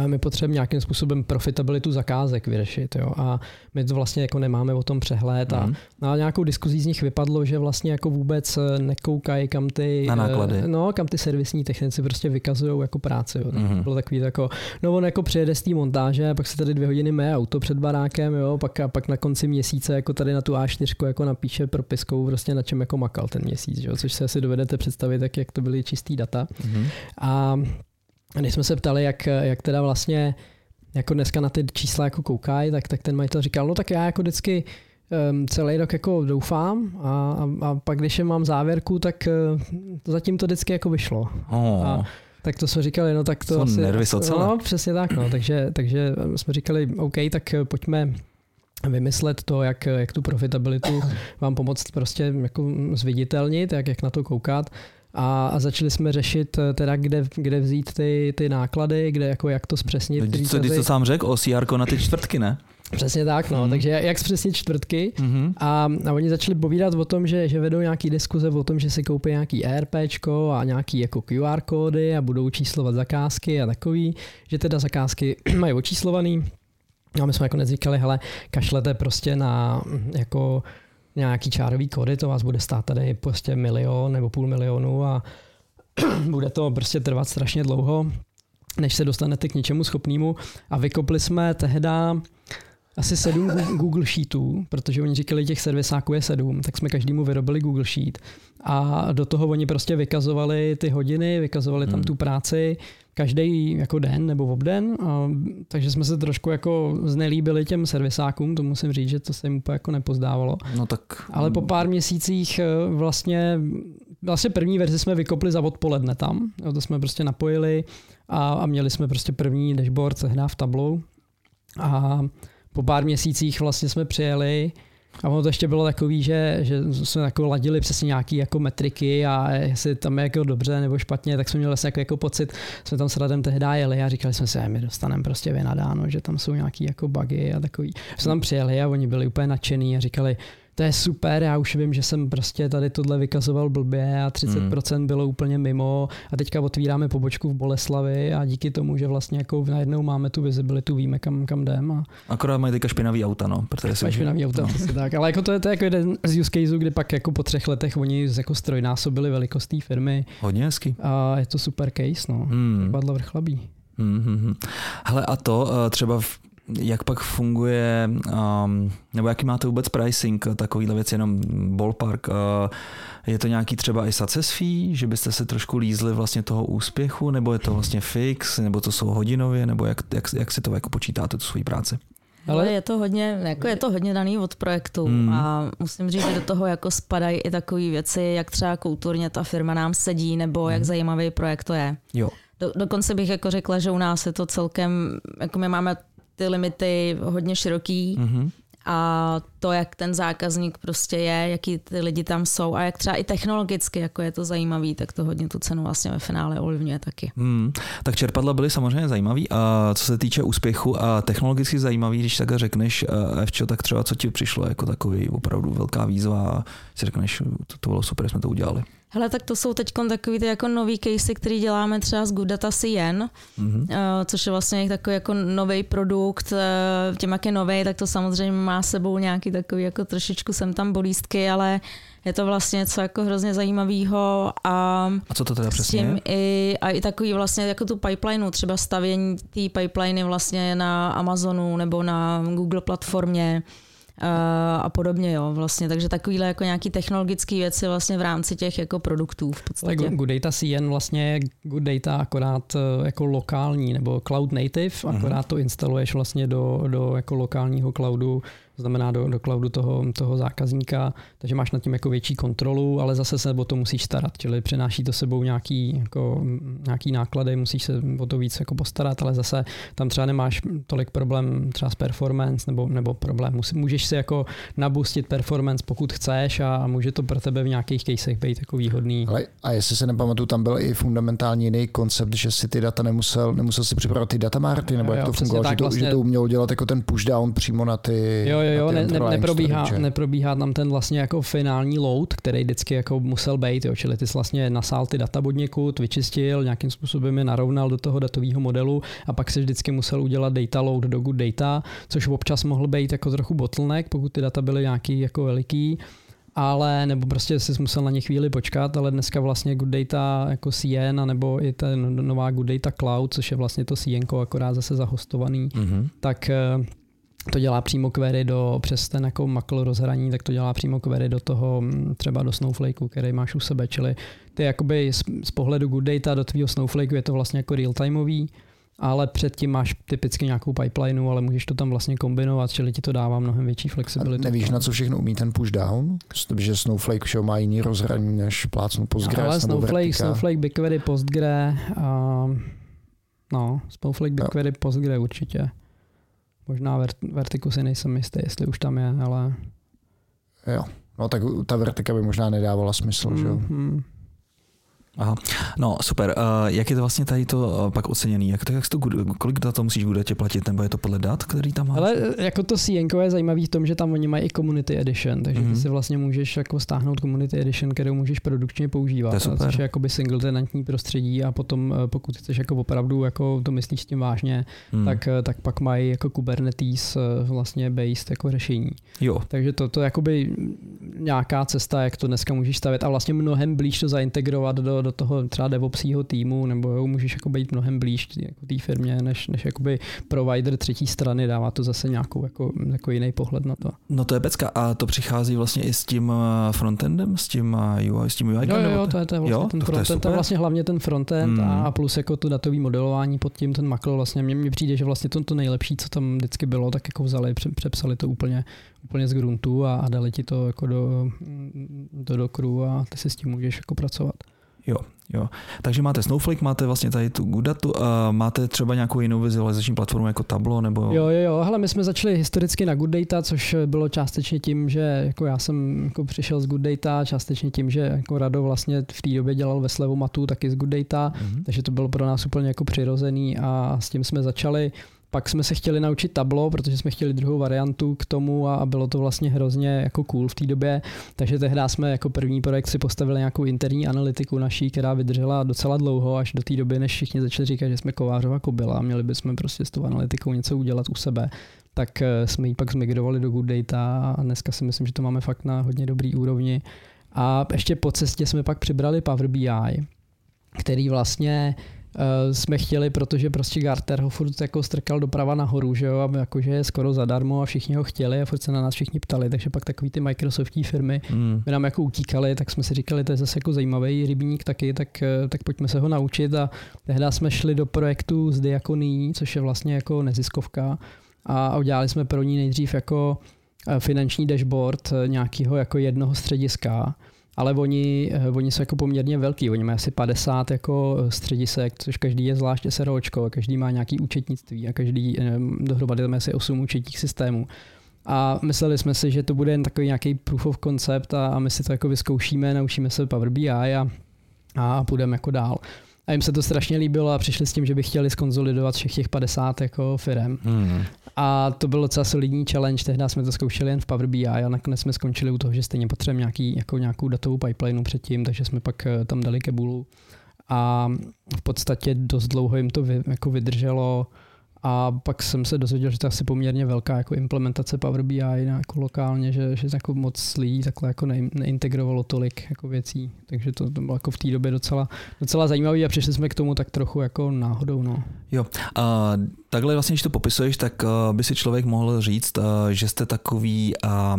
[0.07, 2.95] my potřebujeme nějakým způsobem profitabilitu zakázek vyřešit.
[2.95, 3.11] Jo?
[3.17, 3.39] A
[3.73, 5.51] my to vlastně jako nemáme o tom přehled.
[5.51, 5.57] Mm.
[5.57, 5.75] A mhm.
[6.01, 10.15] na nějakou diskuzí z nich vypadlo, že vlastně jako vůbec eh, nekoukají, kam ty, na
[10.15, 10.55] náklady.
[10.57, 13.37] Eh, no, kam ty servisní technici prostě vykazují jako práci.
[13.37, 13.51] Jo?
[13.51, 13.83] Mm.
[13.83, 14.49] Bylo takový jako,
[14.83, 17.79] no on jako přijede z té montáže, pak se tady dvě hodiny mé auto před
[17.79, 18.57] barákem, jo?
[18.57, 22.55] Pak, a pak na konci měsíce jako tady na tu A4 jako napíše propiskou prostě
[22.55, 23.97] na čem jako makal ten měsíc, jo?
[23.97, 26.47] což se asi dovedete představit, tak jak to byly čistý data.
[26.65, 26.85] Mm.
[27.21, 27.59] A
[28.39, 30.35] když jsme se ptali, jak, jak teda vlastně
[30.95, 34.05] jako dneska na ty čísla jako koukají, tak, tak ten majitel říkal, no tak já
[34.05, 34.63] jako vždycky
[35.31, 39.61] um, celý rok jako doufám a, a, a pak když je mám závěrku, tak uh,
[40.07, 41.27] zatím to vždycky jako vyšlo.
[41.49, 41.87] Oh.
[41.87, 42.05] A,
[42.41, 43.81] tak to jsme říkali, no tak to Jsou asi...
[43.81, 45.29] nervy No, přesně tak, no.
[45.29, 48.13] takže, takže jsme říkali, OK, tak pojďme
[48.89, 51.01] vymyslet to, jak, jak tu profitabilitu
[51.41, 54.69] vám pomoct prostě jako zviditelnit, jak, jak na to koukat
[55.15, 59.49] a, a začali jsme řešit eh, teda, kde, kde vzít ty, ty náklady, kde jako
[59.49, 60.23] jak to zpřesnit.
[60.23, 62.58] Když to, to sám řekl, OCR na ty čtvrtky, ne?
[62.91, 63.63] Přesně tak, no.
[63.63, 63.69] Mm.
[63.69, 65.13] Takže jak zpřesnit čtvrtky.
[65.15, 65.54] Mm-hmm.
[65.58, 68.89] A, a oni začali povídat o tom, že, že vedou nějaký diskuze o tom, že
[68.89, 74.15] si koupí nějaký ERPčko a nějaký jako QR kódy a budou číslovat zakázky a takový,
[74.47, 76.45] že teda zakázky mají očíslovaný.
[77.21, 78.19] A my jsme jako nezříkali, hele,
[78.51, 79.82] kašlete prostě na
[80.17, 80.63] jako
[81.15, 85.23] nějaký čárový kody, to vás bude stát tady prostě milion nebo půl milionu a
[86.30, 88.06] bude to prostě trvat strašně dlouho,
[88.80, 90.36] než se dostanete k něčemu schopnému.
[90.69, 92.21] A vykopli jsme tehda
[92.97, 97.60] asi sedm Google Sheetů, protože oni říkali, těch servisáků je sedm, tak jsme každému vyrobili
[97.60, 98.17] Google Sheet.
[98.63, 102.03] A do toho oni prostě vykazovali ty hodiny, vykazovali tam hmm.
[102.03, 102.77] tu práci,
[103.13, 105.29] každý jako den nebo obden, a,
[105.67, 109.55] takže jsme se trošku jako znelíbili těm servisákům, to musím říct, že to se jim
[109.55, 110.58] úplně jako nepozdávalo.
[110.77, 111.01] No tak...
[111.34, 113.60] Ale po pár měsících eh, vlastně,
[114.21, 117.84] vlastně první verzi jsme vykopli za odpoledne tam, jo, to jsme prostě napojili
[118.27, 121.01] a, a měli jsme prostě první dashboard sehná v tablou.
[121.79, 122.21] A
[122.75, 124.71] po pár měsících vlastně jsme přijeli
[125.23, 129.25] a ono to ještě bylo takový, že, že jsme jako ladili přesně nějaký jako metriky
[129.25, 132.53] a jestli tam je jako dobře nebo špatně, tak jsme měli vlastně jako, jako pocit,
[132.83, 136.21] jsme tam s Radem tehdy jeli a říkali jsme si, my dostaneme prostě vynadáno, že
[136.21, 137.91] tam jsou nějaký jako bugy a takový.
[138.17, 140.38] Jsme tam přijeli a oni byli úplně nadšený a říkali,
[140.75, 144.95] to je super, já už vím, že jsem prostě tady tohle vykazoval blbě a 30%
[144.95, 145.07] hmm.
[145.07, 149.65] bylo úplně mimo a teďka otvíráme pobočku v Boleslavi a díky tomu, že vlastně jako
[149.69, 151.91] najednou máme tu vizibilitu, víme kam, kam jdem.
[151.91, 152.03] A...
[152.29, 153.65] Akorát mají teďka špinavý auta, no.
[153.69, 154.93] Protože si špinavý auta, no.
[154.93, 155.13] tak.
[155.13, 157.43] Ale jako to je, to je jako jeden z use caseů, kdy pak jako po
[157.43, 160.25] třech letech oni jako strojnásobili velikost té firmy.
[160.41, 160.95] Hodně hezký.
[161.01, 162.45] A je to super case, no.
[162.49, 162.89] Hmm.
[162.91, 163.61] Padla vrchlabí.
[163.97, 164.55] Hmm, hmm, hmm.
[165.05, 168.10] Hele a to eh, třeba v jak pak funguje,
[168.65, 171.41] um, nebo jaký máte vůbec pricing, takovýhle věc, jenom
[171.78, 172.34] ballpark, uh,
[173.28, 177.32] je to nějaký třeba i success fee, že byste se trošku lízli vlastně toho úspěchu,
[177.32, 180.73] nebo je to vlastně fix, nebo to jsou hodinově, nebo jak, jak, jak si to
[180.73, 181.97] jako počítáte, tu svoji práci?
[182.47, 185.34] Ale je to hodně, jako je to hodně daný od projektu mm.
[185.34, 189.43] a musím říct, že do toho jako spadají i takové věci, jak třeba kulturně ta
[189.43, 190.86] firma nám sedí, nebo jak hmm.
[190.86, 191.97] zajímavý projekt to je.
[192.13, 192.30] Jo.
[192.60, 195.95] Do, dokonce bych jako řekla, že u nás je to celkem, jako my máme
[196.35, 198.51] ty limity hodně široký mm-hmm.
[198.85, 203.15] a to, jak ten zákazník prostě je, jaký ty lidi tam jsou a jak třeba
[203.15, 206.99] i technologicky, jako je to zajímavý, tak to hodně tu cenu vlastně ve finále ovlivňuje
[206.99, 207.31] taky.
[207.37, 207.71] Hmm.
[208.03, 212.55] Tak čerpadla byly samozřejmě zajímavý a co se týče úspěchu a technologicky zajímavý, když tak
[212.55, 216.63] řekneš eh, Fčo, tak třeba co ti přišlo jako takový opravdu velká výzva a
[216.95, 218.83] si řekneš, to, to bylo super, jsme to udělali.
[219.15, 222.47] Hele, tak to jsou teď takový ty jako nový casey, který děláme třeba z Good
[222.47, 223.88] Data CN, mm-hmm.
[224.25, 226.54] což je vlastně takový jako nový produkt.
[226.54, 230.73] Eh, tím, jak je nový, tak to samozřejmě má sebou nějaký takový jako trošičku sem
[230.73, 231.82] tam bolístky, ale
[232.25, 236.75] je to vlastně něco jako hrozně zajímavého a, a co to teda přesně tím i,
[236.82, 242.04] a i takový vlastně jako tu pipelineu, třeba stavění té pipeliny vlastně na Amazonu nebo
[242.04, 243.63] na Google platformě,
[244.82, 245.89] a podobně, jo, vlastně.
[245.89, 250.04] Takže takovýhle jako nějaký technologické věci vlastně v rámci těch jako produktů v podstatě.
[250.04, 254.88] Tak Good Data CN vlastně je Good Data akorát e, jako lokální nebo cloud native,
[254.88, 255.17] uh-huh.
[255.17, 258.41] akorát to instaluješ vlastně do, do jako lokálního cloudu
[258.77, 263.15] znamená do, do cloudu toho, toho zákazníka, takže máš nad tím jako větší kontrolu, ale
[263.15, 266.45] zase se o to musíš starat, čili přináší to sebou nějaký, jako,
[266.85, 271.11] nějaký náklady, musíš se o to víc jako postarat, ale zase tam třeba nemáš tolik
[271.11, 273.59] problém třeba s performance nebo, nebo problém.
[273.73, 274.45] Můžeš si jako
[274.77, 279.25] nabustit performance, pokud chceš a může to pro tebe v nějakých casech být jako výhodný.
[279.27, 283.03] Ale a jestli se nepamatuju, tam byl i fundamentálně jiný koncept, že si ty data
[283.03, 286.05] nemusel, nemusel si připravovat ty datamarty, nebo jo, jak to fungovalo, že, to, vlastně...
[286.05, 289.19] že to umělo dělat jako ten pushdown přímo na ty Jo, jo, jo, ne, ne,
[289.30, 294.17] neprobíhá, neprobíhá tam ten vlastně jako finální load, který vždycky jako musel být, jo, čili
[294.17, 298.19] ty jsi vlastně nasál ty data od někud, vyčistil, nějakým způsobem je narovnal do toho
[298.19, 302.63] datového modelu a pak si vždycky musel udělat data load do good data, což občas
[302.63, 305.97] mohl být jako trochu bottleneck, pokud ty data byly nějaký jako veliký,
[306.56, 310.71] ale nebo prostě jsi musel na ně chvíli počkat, ale dneska vlastně Good Data jako
[310.71, 314.95] CN, nebo i ten nová Good Data Cloud, což je vlastně to CN, akorát zase
[314.95, 316.10] zahostovaný, mm-hmm.
[316.19, 316.86] tak eh,
[317.51, 321.29] to dělá přímo query do, přes ten jako makl rozhraní, tak to dělá přímo query
[321.29, 324.15] do toho, mm, třeba do Snowflakeu, který máš u sebe, čili
[324.53, 328.47] ty jakoby z, z pohledu Good Data do tvýho Snowflakeu je to vlastně jako real-timeový,
[328.99, 333.12] ale předtím máš typicky nějakou pipeline, ale můžeš to tam vlastně kombinovat, čili ti to
[333.12, 334.47] dává mnohem větší flexibilitu.
[334.47, 336.17] A nevíš, na co všechno umí ten pushdown?
[336.58, 342.47] Že Snowflake všeho má jiný rozhraní než plácnu Postgres ale Snowflake, Snowflake, BigQuery, Postgre, a,
[343.53, 345.69] no, Snowflake, BigQuery, Postgre určitě.
[346.67, 349.54] Možná vert, Vertiku si nejsem jistý, jestli už tam je, ale...
[350.67, 350.84] Jo,
[351.19, 353.56] no tak ta Vertika by možná nedávala smysl, mm, že jo?
[353.69, 354.04] Mm.
[355.17, 355.36] Aha.
[355.78, 356.36] No super.
[356.38, 358.49] Uh, jak je to vlastně tady to uh, pak oceněný?
[358.49, 358.99] Jak to, jak to,
[359.38, 360.67] kolik za to musíš Goodatě platit?
[360.67, 361.97] Nebo je to podle dat, který tam máš?
[361.97, 365.43] Ale jako to CNK je zajímavý v tom, že tam oni mají i Community Edition,
[365.43, 365.63] takže mm-hmm.
[365.63, 365.82] ty mhm.
[365.82, 369.30] si vlastně můžeš jako stáhnout Community Edition, kterou můžeš produkčně používat.
[369.30, 369.58] To je super.
[369.58, 374.01] Což je jakoby single tenantní prostředí a potom pokud chceš jako opravdu jako to myslíš
[374.01, 375.06] s tím vážně, mm.
[375.06, 378.89] tak, tak pak mají jako Kubernetes vlastně based jako řešení.
[379.21, 379.39] Jo.
[379.47, 380.56] Takže to, to je jakoby
[381.17, 385.11] nějaká cesta, jak to dneska můžeš stavit a vlastně mnohem blíž to zaintegrovat do, do
[385.11, 389.47] toho třeba DevOpsího týmu, nebo jo, můžeš jako být mnohem blíž jako té firmě, než,
[389.47, 393.89] než jakoby provider třetí strany, dává to zase nějakou jako, jako jiný pohled na to.
[394.09, 397.77] No to je pecka a to přichází vlastně i s tím eh, frontendem, s tím
[398.11, 398.69] UI, eh, s tím UI?
[398.69, 400.57] Jo, jo, jo, to je, to je vlastně jo, ten frontend, to je, to vlastně
[400.57, 401.69] hlavně ten frontend hmm.
[401.69, 405.05] a plus jako to datový modelování pod tím ten makro vlastně mně, mně přijde, že
[405.05, 408.65] vlastně to, to nejlepší, co tam vždycky bylo, tak jako vzali, přepsali to úplně,
[409.03, 411.29] úplně z gruntu a, a dali ti to jako do,
[412.13, 414.35] do dokru a ty si s tím můžeš jako pracovat.
[414.87, 414.97] Jo,
[415.33, 415.49] jo.
[415.81, 420.27] Takže máte Snowflake, máte vlastně tady tu Goodatu a máte třeba nějakou jinou vizualizační platformu
[420.27, 421.01] jako Tableau nebo...
[421.01, 421.61] Jo, jo, jo.
[421.63, 425.57] Hele, my jsme začali historicky na Good Data, což bylo částečně tím, že jako já
[425.57, 429.55] jsem jako přišel z Good Data, částečně tím, že jako Rado vlastně v té době
[429.55, 431.63] dělal ve Slevomatu taky z Good Data, mm-hmm.
[431.63, 434.91] takže to bylo pro nás úplně jako přirozený a s tím jsme začali.
[435.31, 439.07] Pak jsme se chtěli naučit tablo, protože jsme chtěli druhou variantu k tomu a bylo
[439.07, 441.01] to vlastně hrozně jako cool v té době.
[441.35, 445.97] Takže tehdy jsme jako první projekt si postavili nějakou interní analytiku naší, která vydržela docela
[445.97, 449.23] dlouho, až do té doby, než všichni začali říkat, že jsme kovářova kobila a měli
[449.23, 451.49] bychom prostě s tou analytikou něco udělat u sebe.
[451.93, 455.21] Tak eh, jsme ji pak zmigrovali do Good Data a dneska si myslím, že to
[455.21, 456.81] máme fakt na hodně dobrý úrovni.
[457.33, 460.07] A ještě po cestě jsme pak přibrali Power BI,
[460.79, 461.75] který vlastně
[462.51, 466.71] jsme chtěli, protože prostě Garter ho furt jako strkal doprava nahoru, že jo, a jakože
[466.71, 469.69] je skoro zadarmo a všichni ho chtěli a furt se na nás všichni ptali, takže
[469.69, 471.62] pak takový ty Microsoftí firmy mm.
[471.65, 474.93] by nám jako utíkali, tak jsme si říkali, to je zase jako zajímavý rybník taky,
[474.93, 476.69] tak, eh, tak pojďme se ho naučit a
[477.06, 480.97] tehdy jsme šli do projektu z Diakoní, což je vlastně jako neziskovka
[481.45, 483.38] a udělali jsme pro ní nejdřív jako
[483.88, 487.15] eh, finanční dashboard nějakého jako jednoho střediska,
[487.57, 491.93] ale oni, eh, oni jsou jako poměrně velký, oni mají asi 50 jako eh, středisek,
[491.97, 495.37] což každý je zvlášť SROčko, každý má nějaký účetnictví a každý
[495.79, 497.67] dohromady je asi 8 účetních systémů.
[498.25, 501.59] A mysleli jsme si, že to bude jen takový nějaký proof of concept a, a
[501.59, 504.07] my si to jako vyzkoušíme, naučíme se Power BI a,
[504.75, 505.77] a půjdeme jako dál.
[506.27, 509.13] A jim se to strašně líbilo a přišli s tím, že by chtěli skonzolidovat všech
[509.13, 510.57] těch 50 jako firm.
[510.63, 511.03] Mm.
[511.35, 514.69] A to byl docela solidní challenge, tehdy jsme to zkoušeli jen v Power BI a
[514.69, 518.65] nakonec jsme skončili u toho, že stejně potřebujeme nějaký, jako nějakou datovou pipeline předtím, takže
[518.65, 520.07] jsme pak eh, tam dali kebulu.
[520.69, 521.09] A
[521.57, 524.27] v podstatě dost dlouho jim to vy, jako vydrželo
[524.83, 528.38] a pak jsem se dozvěděl, že to je asi poměrně velká jako implementace Power BI
[528.38, 533.31] jako lokálně, že, že jako moc lidí takhle jako ne, neintegrovalo tolik jako věcí.
[533.45, 535.09] Takže to, to bylo jako v té době docela,
[535.41, 538.01] docela zajímavé a přišli jsme k tomu tak trochu jako náhodou.
[538.01, 538.23] No.
[538.51, 539.33] Jo, a
[539.69, 542.53] takhle vlastně, když to popisuješ, tak by si člověk mohl říct,
[542.91, 544.38] že jste takový a,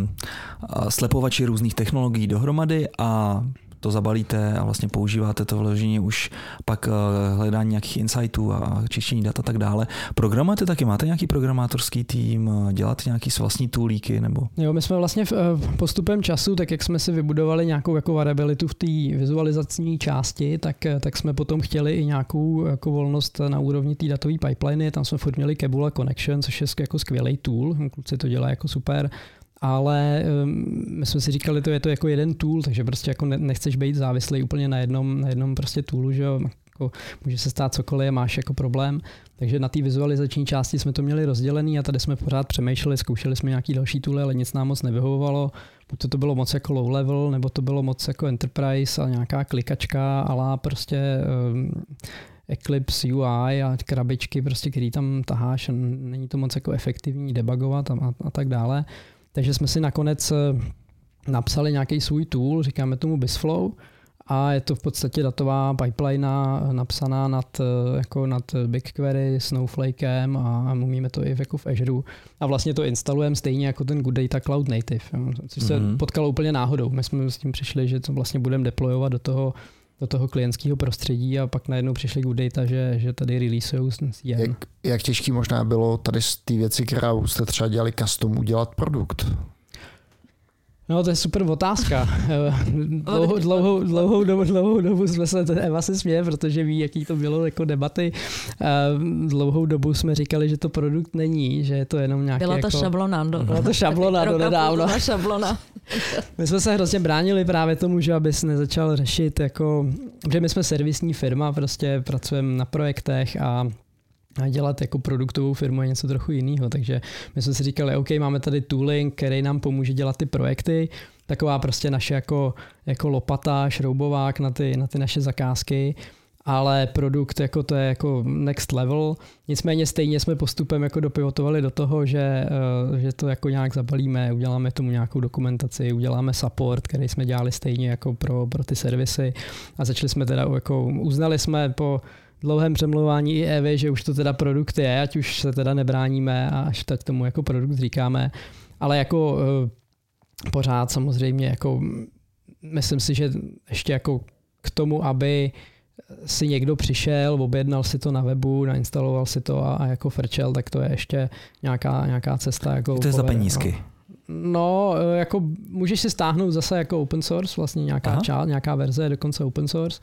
[0.63, 3.43] a slepovači různých technologií dohromady a
[3.79, 6.29] to zabalíte a vlastně používáte to vložení už
[6.65, 9.87] pak eh, hledání nějakých insightů a čištění dat a tak dále.
[10.15, 10.85] Programujete taky?
[10.85, 12.51] Máte nějaký programátorský tým?
[12.71, 14.21] Děláte nějaký vlastní toolíky?
[14.21, 14.41] Nebo?
[14.57, 18.13] Jo, my jsme vlastně v, eh, postupem času, tak jak jsme si vybudovali nějakou jako
[18.13, 18.87] variabilitu v té
[19.17, 24.07] vizualizační části, tak, eh, tak jsme potom chtěli i nějakou jako volnost na úrovni té
[24.07, 24.91] datové pipeliny.
[24.91, 27.75] Tam jsme furt měli Kebula Connection, což je jako skvělý tool.
[27.93, 29.09] Kluci to dělají jako super
[29.61, 30.23] ale
[30.87, 33.95] my jsme si říkali, to je to jako jeden tool, takže prostě jako nechceš být
[33.95, 36.39] závislý úplně na jednom, na jednom prostě toolu, že jo,
[36.79, 36.91] jako
[37.25, 39.01] může se stát cokoliv máš jako problém.
[39.35, 43.35] Takže na té vizualizační části jsme to měli rozdělený a tady jsme pořád přemýšleli, zkoušeli
[43.35, 45.51] jsme nějaký další tooly, ale nic nám moc nevyhovovalo.
[45.89, 49.09] Buď to, to bylo moc jako low level, nebo to bylo moc jako enterprise a
[49.09, 51.17] nějaká klikačka, ale prostě
[51.51, 51.71] um,
[52.47, 57.93] Eclipse UI a krabičky, prostě, který tam taháš, není to moc jako efektivní debugovat a,
[57.93, 58.85] a, a tak dále.
[59.37, 60.35] Takže jsme si nakonec eh,
[61.27, 63.71] napsali nějaký svůj tool, říkáme tomu BizFlow,
[64.27, 66.27] a je to v podstatě datová pipeline
[66.71, 72.01] napsaná nad, eh, jako nad BigQuery, Snowflakem a umíme to i v, jako v Azure.
[72.39, 75.05] A vlastně to instalujeme stejně jako ten Good Data Cloud Native,
[75.47, 75.97] což se mm-hmm.
[75.97, 76.89] potkalo úplně náhodou.
[76.89, 79.53] My jsme s tím přišli, že to vlastně budeme deployovat do toho
[80.01, 84.11] do toho klientského prostředí a pak najednou přišli Good Data, že, že tady releaseují CM.
[84.23, 84.51] Jak,
[84.83, 89.25] jak těžký možná bylo tady z té věci, kterou jste třeba dělali custom, udělat produkt?
[90.89, 92.09] No, to je super otázka.
[92.89, 97.15] dlouhou, dlouhou, dlouhou, dobu, dlouhou dobu jsme se, Eva se směje, protože ví, jaký to
[97.15, 98.11] bylo jako debaty.
[99.27, 102.45] Dlouhou dobu jsme říkali, že to produkt není, že je to jenom nějaký...
[102.45, 103.23] Byla to jako, šablona.
[103.23, 104.87] Do, byla to šablona do nedávno.
[104.99, 105.57] šablona.
[106.37, 109.85] my jsme se hrozně bránili právě tomu, že abys nezačal řešit, jako,
[110.31, 113.67] že my jsme servisní firma, prostě pracujeme na projektech a
[114.43, 116.69] a dělat jako produktovou firmu je něco trochu jiného.
[116.69, 117.01] Takže
[117.35, 120.89] my jsme si říkali, OK, máme tady tooling, který nám pomůže dělat ty projekty,
[121.25, 122.53] taková prostě naše jako,
[122.85, 125.95] jako lopata, šroubovák na ty, na ty naše zakázky,
[126.45, 129.15] ale produkt jako to je jako next level.
[129.47, 132.45] Nicméně stejně jsme postupem jako dopivotovali do toho, že,
[132.95, 137.51] eh, že to jako nějak zabalíme, uděláme tomu nějakou dokumentaci, uděláme support, který jsme dělali
[137.51, 139.33] stejně jako pro, pro ty servisy
[139.77, 142.01] a začali jsme teda jako, uznali jsme po
[142.41, 146.49] dlouhém přemlouvání i Evy, že už to teda produkt je, ať už se teda nebráníme
[146.49, 148.31] a až tak tomu jako produkt říkáme.
[148.79, 151.81] Ale jako uh, pořád samozřejmě jako
[152.61, 153.31] myslím si, že
[153.69, 154.21] ještě jako
[154.61, 155.51] k tomu, aby
[156.25, 160.53] si někdo přišel, objednal si to na webu, nainstaloval si to a, a jako frčel,
[160.53, 161.29] tak to je ještě
[161.63, 162.75] nějaká, nějaká cesta.
[162.75, 163.75] Jako to je za penízky.
[164.27, 164.51] No.
[164.51, 169.09] no, jako můžeš si stáhnout zase jako open source, vlastně nějaká část, nějaká verze je
[169.09, 169.99] dokonce open source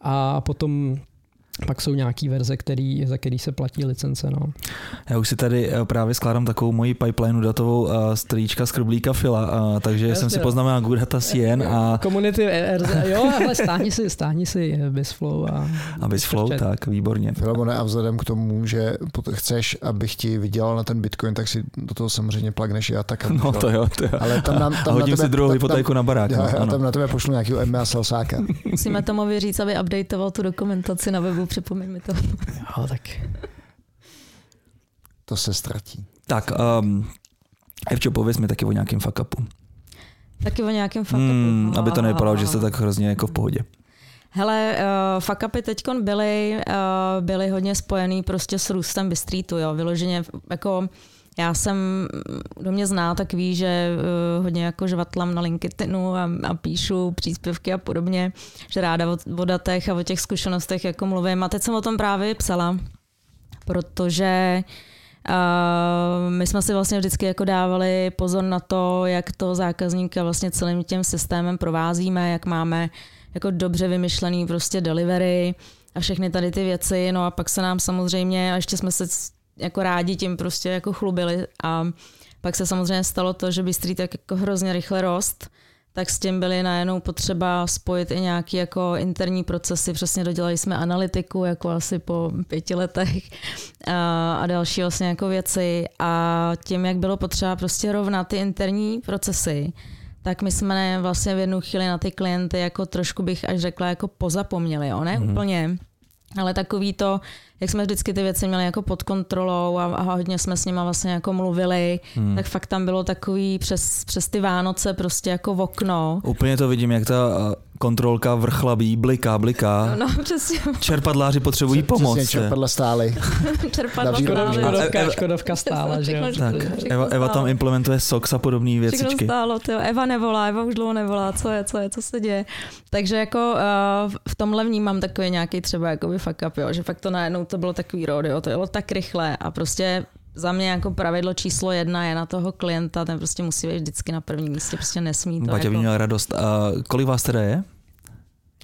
[0.00, 0.98] a potom
[1.66, 4.30] pak jsou nějaký verze, který, za který se platí licence.
[4.30, 4.52] No.
[5.10, 9.12] Já už si tady eh, právě skládám takovou moji pipeline datovou uh, strýčka z Krblíka
[9.12, 11.98] Fila, uh, takže Jasně, jsem si poznamenal Good Data CN a...
[12.02, 15.68] Community RZ, jo, ale stáhni si, stáhni si BizFlow a...
[16.00, 17.32] A BizFlow, tak, výborně.
[17.32, 18.96] Filemone, a vzhledem k tomu, že
[19.32, 23.30] chceš, abych ti vydělal na ten Bitcoin, tak si do toho samozřejmě plagneš já tak.
[23.30, 24.10] No to jo, to jo.
[24.20, 26.30] Ale tam, nám, tam a hodím na tebe, si druhou hypotéku na barák.
[26.30, 28.36] Já, no, já tam na tebe pošlu nějakého MA Salsáka.
[28.70, 32.12] Musíme tomu říct, aby updateoval tu dokumentaci na webu připomeň mi to.
[32.78, 33.00] Jo, tak.
[35.24, 36.06] To se ztratí.
[36.26, 37.10] Tak, um,
[37.90, 39.46] Evčo, pověz mi taky o nějakém fuck upu.
[40.42, 41.24] Taky o nějakém fuck upu.
[41.24, 43.60] Hmm, aby to nevypadalo, že jste tak hrozně jako v pohodě.
[44.30, 49.74] Hele, uh, fuck upy teď byly, uh, byly hodně spojený prostě s růstem Bystreetu, jo,
[49.74, 50.88] vyloženě jako
[51.38, 52.08] já jsem,
[52.58, 53.90] kdo mě zná, tak ví, že
[54.38, 58.32] uh, hodně jako žvatlam na LinkedInu a, a píšu příspěvky a podobně,
[58.70, 61.42] že ráda o, o datech a o těch zkušenostech jako mluvím.
[61.42, 62.76] A teď jsem o tom právě psala,
[63.66, 64.62] protože
[65.28, 70.50] uh, my jsme si vlastně vždycky jako dávali pozor na to, jak to zákazníka vlastně
[70.50, 72.90] celým tím systémem provázíme, jak máme
[73.34, 75.54] jako dobře vymyšlený prostě delivery
[75.94, 77.12] a všechny tady ty věci.
[77.12, 79.06] No a pak se nám samozřejmě, a ještě jsme se
[79.58, 81.86] jako rádi tím prostě jako chlubili a
[82.40, 85.50] pak se samozřejmě stalo to, že Bystří tak jako hrozně rychle rost,
[85.92, 89.92] tak s tím byly najednou potřeba spojit i nějaký jako interní procesy.
[89.92, 93.30] Přesně dodělali jsme analytiku jako asi po pěti letech
[93.86, 95.84] a, a další vlastně jako věci.
[95.98, 99.72] A tím, jak bylo potřeba prostě rovnat ty interní procesy,
[100.22, 103.86] tak my jsme vlastně v jednu chvíli na ty klienty jako trošku bych až řekla
[103.86, 105.04] jako pozapomněli, jo?
[105.04, 105.30] ne mm-hmm.
[105.30, 105.78] úplně,
[106.40, 107.20] ale takový to,
[107.60, 110.84] jak jsme vždycky ty věci měli jako pod kontrolou a, a hodně jsme s nima
[110.84, 112.36] vlastně jako mluvili, hmm.
[112.36, 116.20] tak fakt tam bylo takový přes, přes ty Vánoce prostě jako v okno.
[116.24, 117.14] Úplně to vidím, jak ta
[117.78, 119.96] kontrolka vrchlabí, bliká, bliká.
[119.98, 120.58] No, no přesně.
[120.80, 122.18] Čerpadláři potřebují pomoc.
[122.18, 123.14] Přesně, čerpadla stály.
[123.70, 124.54] čerpadla stály.
[124.54, 126.24] Škodovka, škodovka stála, že jo.
[126.38, 126.54] Tak,
[126.90, 129.06] Eva, Eva tam implementuje SOX a podobné věcičky.
[129.06, 129.78] Všechno stálo, tyjo.
[129.78, 132.44] Eva nevolá, Eva už dlouho nevolá, co je, co je, co se děje.
[132.90, 137.00] Takže jako uh, v tomhle vnímám takový nějaký třeba jakoby fuck up, jo, že fakt
[137.00, 140.90] to najednou to bylo takový rodeo, to jelo tak rychle a prostě za mě jako
[140.90, 144.76] pravidlo číslo jedna je na toho klienta, ten prostě musí být vždycky na prvním místě,
[144.76, 145.46] prostě nesmí to.
[145.46, 145.78] Baťa jako...
[145.78, 146.34] měl radost.
[146.34, 147.62] A kolik vás teda je?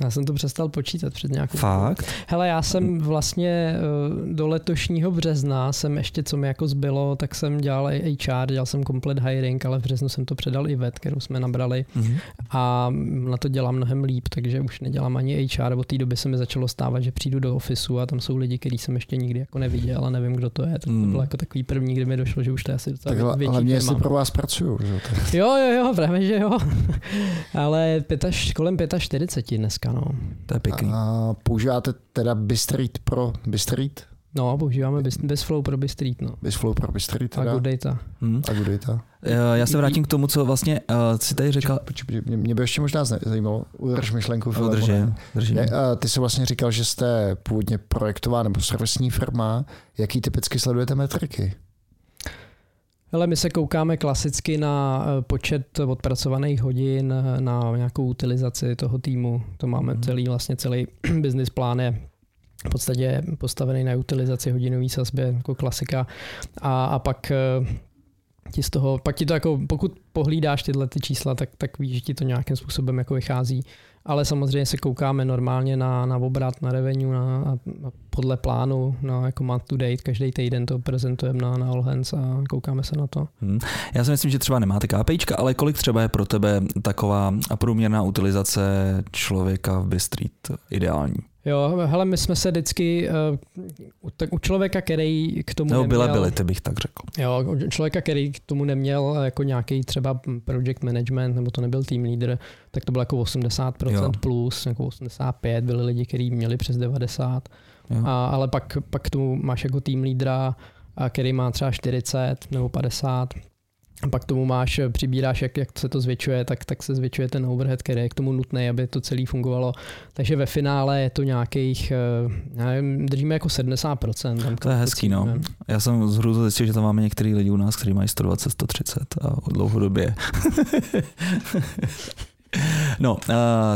[0.03, 2.05] Já jsem to přestal počítat před nějakou Fakt?
[2.29, 7.35] Hele, já jsem vlastně eh, do letošního března jsem ještě, co mi jako zbylo, tak
[7.35, 7.91] jsem dělal
[8.25, 11.41] HR, dělal jsem komplet hiring, ale v březnu jsem to předal i vet, kterou jsme
[11.41, 12.19] nabrali mm-hmm.
[12.51, 12.91] a
[13.31, 16.39] na to dělám mnohem líp, takže už nedělám ani HR, od té doby se mi
[16.39, 19.59] začalo stávat, že přijdu do ofisu a tam jsou lidi, který jsem ještě nikdy jako
[19.59, 20.73] neviděl a nevím, kdo to je.
[20.73, 21.11] Tak to mm.
[21.11, 23.75] bylo jako takový první, kdy mi došlo, že už to je asi tak větší hlavně
[23.75, 24.79] jestli pro vás pracuju.
[24.83, 25.39] Že?
[25.39, 26.59] jo, jo, jo, právě, že jo.
[27.55, 30.05] ale pětaš, kolem 45 dneska, no.
[30.47, 30.91] To je pěkný.
[30.93, 34.07] A používáte teda Bistreet pro Bistreet?
[34.37, 36.23] No, používáme Bizflow pro Bistreet.
[36.23, 36.35] No.
[36.43, 37.51] Bizflow pro Bistreet teda.
[37.51, 37.99] A Good Data.
[38.21, 38.43] Hmm.
[38.51, 39.03] A Good Data.
[39.55, 41.81] Já se vrátím k tomu, co vlastně uh, si tady říkal.
[41.85, 44.51] Počkej, mě, mě by ještě možná zajímalo, udrž myšlenku.
[44.51, 45.59] Udržím, držím.
[45.59, 45.65] uh,
[45.99, 49.65] ty jsi vlastně říkal, že jste původně projektová nebo servisní firma.
[49.99, 51.55] Jaký typicky sledujete metriky?
[53.15, 58.99] Ale my se koukáme klasicky na eh, počet odpracovaných hodin, eh, na nějakou utilizaci toho
[58.99, 59.43] týmu.
[59.57, 60.03] To máme mhm.
[60.03, 60.87] celý, vlastně celý
[61.21, 62.01] business plán je
[62.67, 66.07] v podstatě postavený na utilizaci hodinové sazby, jako klasika.
[66.61, 67.37] A, a pak eh,
[68.53, 71.95] ti z toho, pak ti to jako, pokud pohlídáš tyhle ty čísla, tak, tak víš,
[71.95, 73.63] že ti to nějakým způsobem jako vychází
[74.07, 79.27] ale samozřejmě se koukáme normálně na, na obrat, na revenue, na, na, podle plánu, na
[79.27, 82.97] jako month to date, každý týden to prezentujeme na, na All Hands a koukáme se
[82.97, 83.29] na to.
[83.41, 83.59] Hmm.
[83.95, 88.03] Já si myslím, že třeba nemáte KPIčka, ale kolik třeba je pro tebe taková průměrná
[88.03, 88.63] utilizace
[89.13, 91.34] člověka v Bistreet ideální?
[91.45, 93.09] Jo, hele, my jsme se vždycky,
[94.03, 96.13] uh, tak u člověka, který k tomu Nebo neměl...
[96.13, 97.03] byly, ty bych tak řekl.
[97.19, 101.85] Jo, u člověka, který k tomu neměl jako nějaký třeba project management, nebo to nebyl
[101.85, 102.39] team leader,
[102.71, 104.13] tak to bylo jako 80% jo.
[104.21, 107.49] plus, jako 85, byli lidi, kteří měli přes 90.
[108.05, 110.57] A, ale pak, pak tu máš jako team leadera,
[111.09, 113.35] který má třeba 40 nebo 50
[114.03, 117.47] a pak tomu máš, přibíráš, jak, jak se to zvětšuje, tak, tak se zvětšuje ten
[117.47, 119.73] overhead, který je k tomu nutný, aby to celé fungovalo.
[120.13, 121.97] Takže ve finále je to nějakých, eh,
[122.65, 124.43] nevím, držíme jako 70%.
[124.43, 125.39] Tam to je hezký, no.
[125.69, 129.15] Já jsem z zjistil, že tam máme některý lidi u nás, kteří mají 120, 130
[129.21, 130.15] a dlouhodobě.
[133.01, 133.21] No, uh,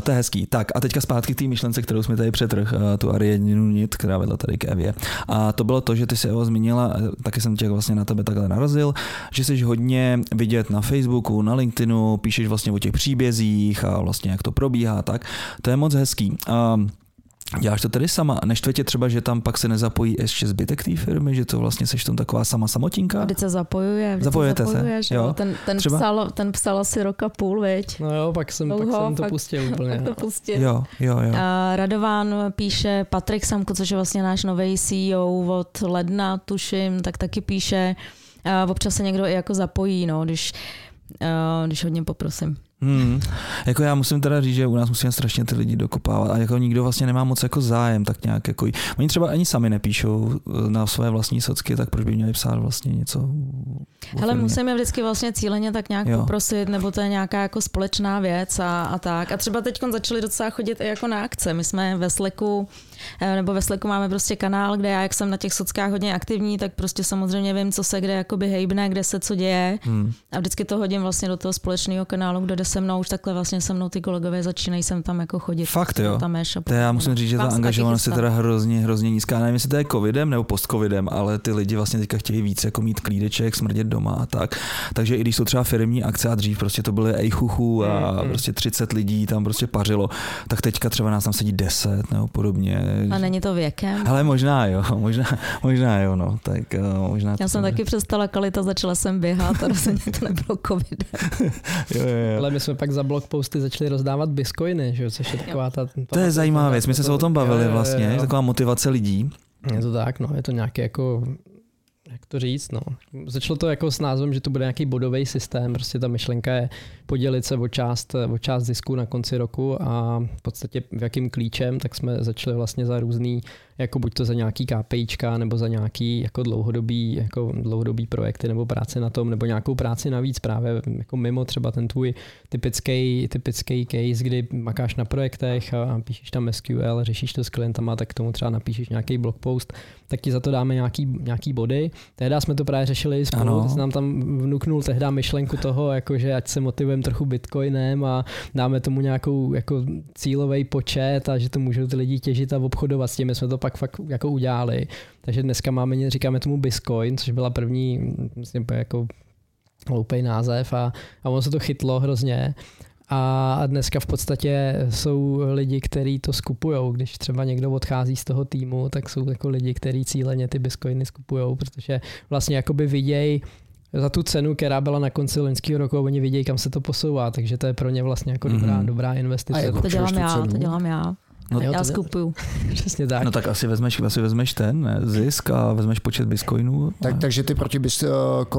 [0.02, 0.46] to je hezký.
[0.46, 3.96] Tak a teďka zpátky k té myšlence, kterou jsme tady přetrh, uh, tu Ariadinu nit,
[3.96, 4.94] která vedla tady k Evě.
[5.28, 8.24] A to bylo to, že ty se Evo zmínila, taky jsem tě vlastně na tebe
[8.24, 8.94] takhle narazil,
[9.32, 14.30] že jsi hodně vidět na Facebooku, na LinkedInu, píšeš vlastně o těch příbězích a vlastně
[14.30, 15.24] jak to probíhá, tak.
[15.62, 16.36] To je moc hezký.
[16.48, 16.88] Uh,
[17.60, 18.40] Děláš to tedy sama?
[18.44, 21.86] Neštve tě třeba, že tam pak se nezapojí ještě zbytek té firmy, že to vlastně
[21.86, 23.24] seš tam taková sama samotinka?
[23.24, 24.16] Vždyť se zapojuje.
[24.16, 24.72] Vždyť Zapojujete se?
[24.72, 25.14] Zapojuje, se?
[25.14, 25.34] Jo?
[25.36, 25.98] Ten, ten, třeba?
[25.98, 28.00] psal, ten psal asi roka půl, viď?
[28.00, 29.90] No jo, pak jsem, Dlouho, pak jsem to pak, pustil úplně.
[29.90, 30.62] Pak to pustil.
[30.62, 31.34] Jo, jo, jo.
[31.36, 37.18] A Radován píše, Patrik Samko, což je vlastně náš nový CEO od ledna, tuším, tak
[37.18, 37.96] taky píše.
[38.44, 40.52] A občas se někdo i jako zapojí, no, když,
[41.66, 42.56] když hodně poprosím.
[42.80, 43.20] Hmm.
[43.66, 46.58] Jako já musím teda říct, že u nás musíme strašně ty lidi dokopávat a jako
[46.58, 48.66] nikdo vlastně nemá moc jako zájem, tak nějak jako,
[48.98, 52.58] oni třeba ani sami nepíšou eh, na své vlastní socky, tak proč by měli psát
[52.58, 53.28] vlastně něco?
[54.18, 56.18] Hele, musíme vždycky vlastně cíleně tak nějak jo.
[56.18, 59.32] poprosit, nebo to je nějaká jako společná věc a, a tak.
[59.32, 61.54] A třeba teď začali docela chodit i jako na akce.
[61.54, 62.68] My jsme ve Sleku
[63.20, 66.14] Eh, nebo ve Slacku máme prostě kanál, kde já, jak jsem na těch sockách hodně
[66.14, 69.78] aktivní, tak prostě samozřejmě vím, co se kde jakoby hejbne, kde se co děje.
[69.82, 70.12] Hmm.
[70.32, 73.32] A vždycky to hodím vlastně do toho společného kanálu, kde jde se mnou, už takhle
[73.32, 75.66] vlastně se mnou ty kolegové začínají sem tam jako chodit.
[75.66, 76.18] Fakt jo.
[76.18, 79.38] Tam ješ to já musím říct, že ta angažovanost je teda hrozně, hrozně nízká.
[79.38, 82.82] Nevím, jestli to je covidem nebo post-covidem, ale ty lidi vlastně teďka chtějí víc jako
[82.82, 84.60] mít klídeček, smrdět doma a tak.
[84.94, 88.28] Takže i když jsou třeba firmní akce a dřív prostě to byly ejchuchu a hmm.
[88.28, 90.08] prostě 30 lidí tam prostě pařilo,
[90.48, 92.82] tak teďka třeba nás tam sedí 10 nebo podobně.
[93.10, 94.06] A není to věkem?
[94.06, 95.24] Ale možná jo, možná,
[95.62, 96.38] možná jo, no.
[96.42, 100.58] Tak, uh, možná Já jsem taky přestala kalita, začala jsem běhat a rozhodně to nebylo
[100.66, 101.04] covid.
[101.40, 102.38] jo, jo, jo.
[102.38, 105.70] Ale my jsme pak za blog posty začali rozdávat bitcoiny, že jo, což je taková
[105.70, 105.86] ta...
[106.06, 109.30] To je zajímavá věc, my jsme se o tom bavili vlastně, taková motivace lidí.
[109.74, 111.24] Je to tak, no, je to nějaký jako
[112.10, 112.80] jak to říct, no.
[113.26, 116.68] Začalo to jako s názvem, že to bude nějaký bodový systém, prostě ta myšlenka je
[117.08, 121.30] podělit se o část, o část zisku na konci roku a v podstatě v jakým
[121.30, 123.40] klíčem, tak jsme začali vlastně za různý
[123.78, 128.66] jako buď to za nějaký KPIčka nebo za nějaký jako dlouhodobý, jako dlouhodobý projekty nebo
[128.66, 132.14] práce na tom, nebo nějakou práci navíc právě jako mimo třeba ten tvůj
[132.48, 137.96] typický, typický case, kdy makáš na projektech a píšeš tam SQL, řešíš to s klientama,
[137.96, 139.72] tak k tomu třeba napíšeš nějaký blog post,
[140.08, 141.90] tak ti za to dáme nějaký, nějaký body.
[142.16, 143.74] Tehdy jsme to právě řešili spolu, ano.
[143.76, 148.24] nám tam vnuknul tehdy myšlenku toho, jako že ať se motivujeme trochu bitcoinem a
[148.54, 149.84] dáme tomu nějakou jako
[150.14, 153.26] cílový počet a že to můžou ty lidi těžit a obchodovat s tím.
[153.26, 154.86] My jsme to pak fakt jako udělali.
[155.20, 159.06] Takže dneska máme, říkáme tomu Bitcoin, což byla první myslím, jako
[159.88, 160.92] hloupý název a,
[161.24, 162.54] a ono se to chytlo hrozně.
[163.10, 166.92] A dneska v podstatě jsou lidi, kteří to skupují.
[166.92, 171.06] Když třeba někdo odchází z toho týmu, tak jsou jako lidi, kteří cíleně ty bitcoiny
[171.06, 173.42] skupují, protože vlastně jakoby vidějí
[173.92, 177.30] za tu cenu, která byla na konci loňského roku, oni vidějí, kam se to posouvá,
[177.30, 178.84] takže to je pro ně vlastně jako dobrá, mm-hmm.
[178.84, 179.60] dobrá investice.
[179.60, 181.14] A jako to dělám já, to dělám já.
[181.50, 182.34] No, já skupuju.
[182.74, 183.24] Přesně tak.
[183.24, 186.90] No tak asi vezmeš, asi vezmeš ten ne, zisk a vezmeš počet bitcoinů.
[187.00, 187.18] Tak, a...
[187.18, 188.08] takže ty proti bis, eh,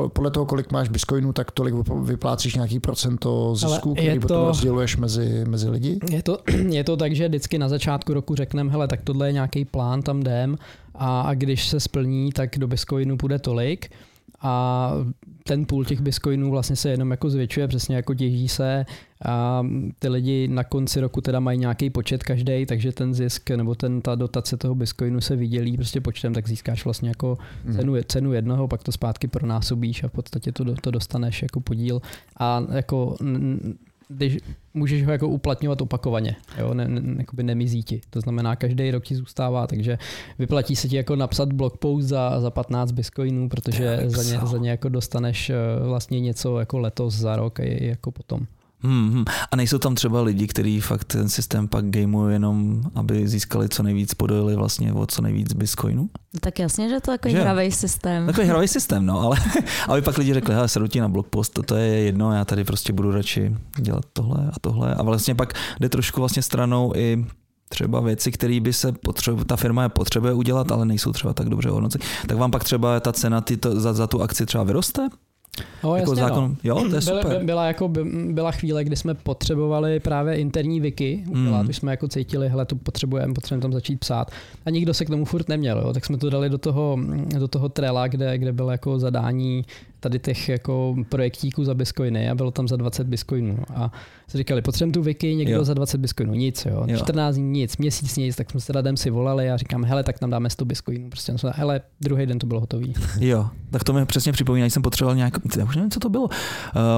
[0.08, 4.98] podle toho, kolik máš bitcoinů, tak tolik vyplácíš nějaký procento zisku, který to, potom rozděluješ
[4.98, 6.00] mezi, mezi lidi?
[6.12, 6.38] Je to,
[6.70, 10.02] je to tak, že vždycky na začátku roku řekneme, hele, tak tohle je nějaký plán,
[10.02, 10.58] tam jdem
[10.96, 13.90] a, a když se splní, tak do bitcoinu půjde tolik
[14.42, 14.92] a
[15.44, 18.86] ten půl těch bitcoinů vlastně se jenom jako zvětšuje, přesně jako těží se
[19.26, 19.66] a
[20.00, 24.02] ty lidi na konci roku teda mají nějaký počet každý, takže ten zisk nebo ten,
[24.02, 27.76] ta dotace toho bitcoinu se vydělí prostě počtem, tak získáš vlastně jako mhm.
[27.76, 32.02] cenu, cenu jednoho, pak to zpátky pronásobíš a v podstatě to, to dostaneš jako podíl
[32.40, 33.16] a jako
[34.12, 34.38] když
[34.74, 36.74] můžeš ho jako uplatňovat opakovaně, jo?
[36.74, 38.02] Ne, ne, jakoby nemizí ti.
[38.10, 39.98] To znamená, každý rok ti zůstává, takže
[40.40, 44.58] vyplatí se ti jako napsat blog post za, za 15 bitcoinů, protože za ně, za
[44.58, 48.48] ně jako dostaneš eh, vlastně něco jako letos za rok i jako potom.
[48.82, 49.26] Hmm, hmm.
[49.52, 53.84] A nejsou tam třeba lidi, kteří fakt ten systém pak gameují jenom, aby získali co
[53.84, 56.10] nejvíc, podojili vlastně o co nejvíc bitcoinu?
[56.34, 57.42] No tak jasně, že to je takový že?
[57.42, 58.26] hravý systém.
[58.26, 59.38] Takový hravý systém, no, ale
[59.88, 62.64] aby pak lidi řekli, hele, sedu ti na blogpost, to, to je jedno, já tady
[62.64, 64.96] prostě budu radši dělat tohle a tohle.
[64.96, 67.26] A vlastně pak jde trošku vlastně stranou i
[67.70, 71.50] třeba věci, které by se potřebuje, ta firma je potřebuje udělat, ale nejsou třeba tak
[71.50, 74.64] dobře hodnoceny, tak vám pak třeba ta cena ty to, za, za tu akci třeba
[74.64, 75.10] vyroste?
[75.84, 76.56] No, jako jasně, zákon, no.
[76.64, 77.28] jo, to je super.
[77.28, 77.92] Byla, byla, jako,
[78.32, 81.60] byla chvíle, kdy jsme potřebovali právě interní wiki, mm.
[81.64, 84.32] když jsme jako cítili, hele, to potřebujeme, potřebujeme tam začít psát.
[84.66, 86.98] A nikdo se k tomu furt neměl, jo, tak jsme to dali do toho,
[87.40, 89.66] do toho Trela, kde, kde bylo jako zadání
[90.00, 93.58] tady těch jako projektíků za bitcoiny a bylo tam za 20 bitcoinů.
[93.76, 93.92] A
[94.28, 95.64] si říkali, potřebujeme tu wiki, někdo jo.
[95.64, 96.84] za 20 bitcoinů, nic, jo.
[96.88, 96.98] jo.
[96.98, 100.20] 14 dní nic, měsíc nic, tak jsme se radem si volali a říkám, hele, tak
[100.20, 101.10] tam dáme 100 bitcoinů.
[101.10, 102.94] Prostě jsme, hele, druhý den to bylo hotový.
[103.20, 106.24] Jo, tak to mi přesně připomíná, jsem potřeboval nějak, já už nevím, co to bylo.
[106.24, 106.32] Uh,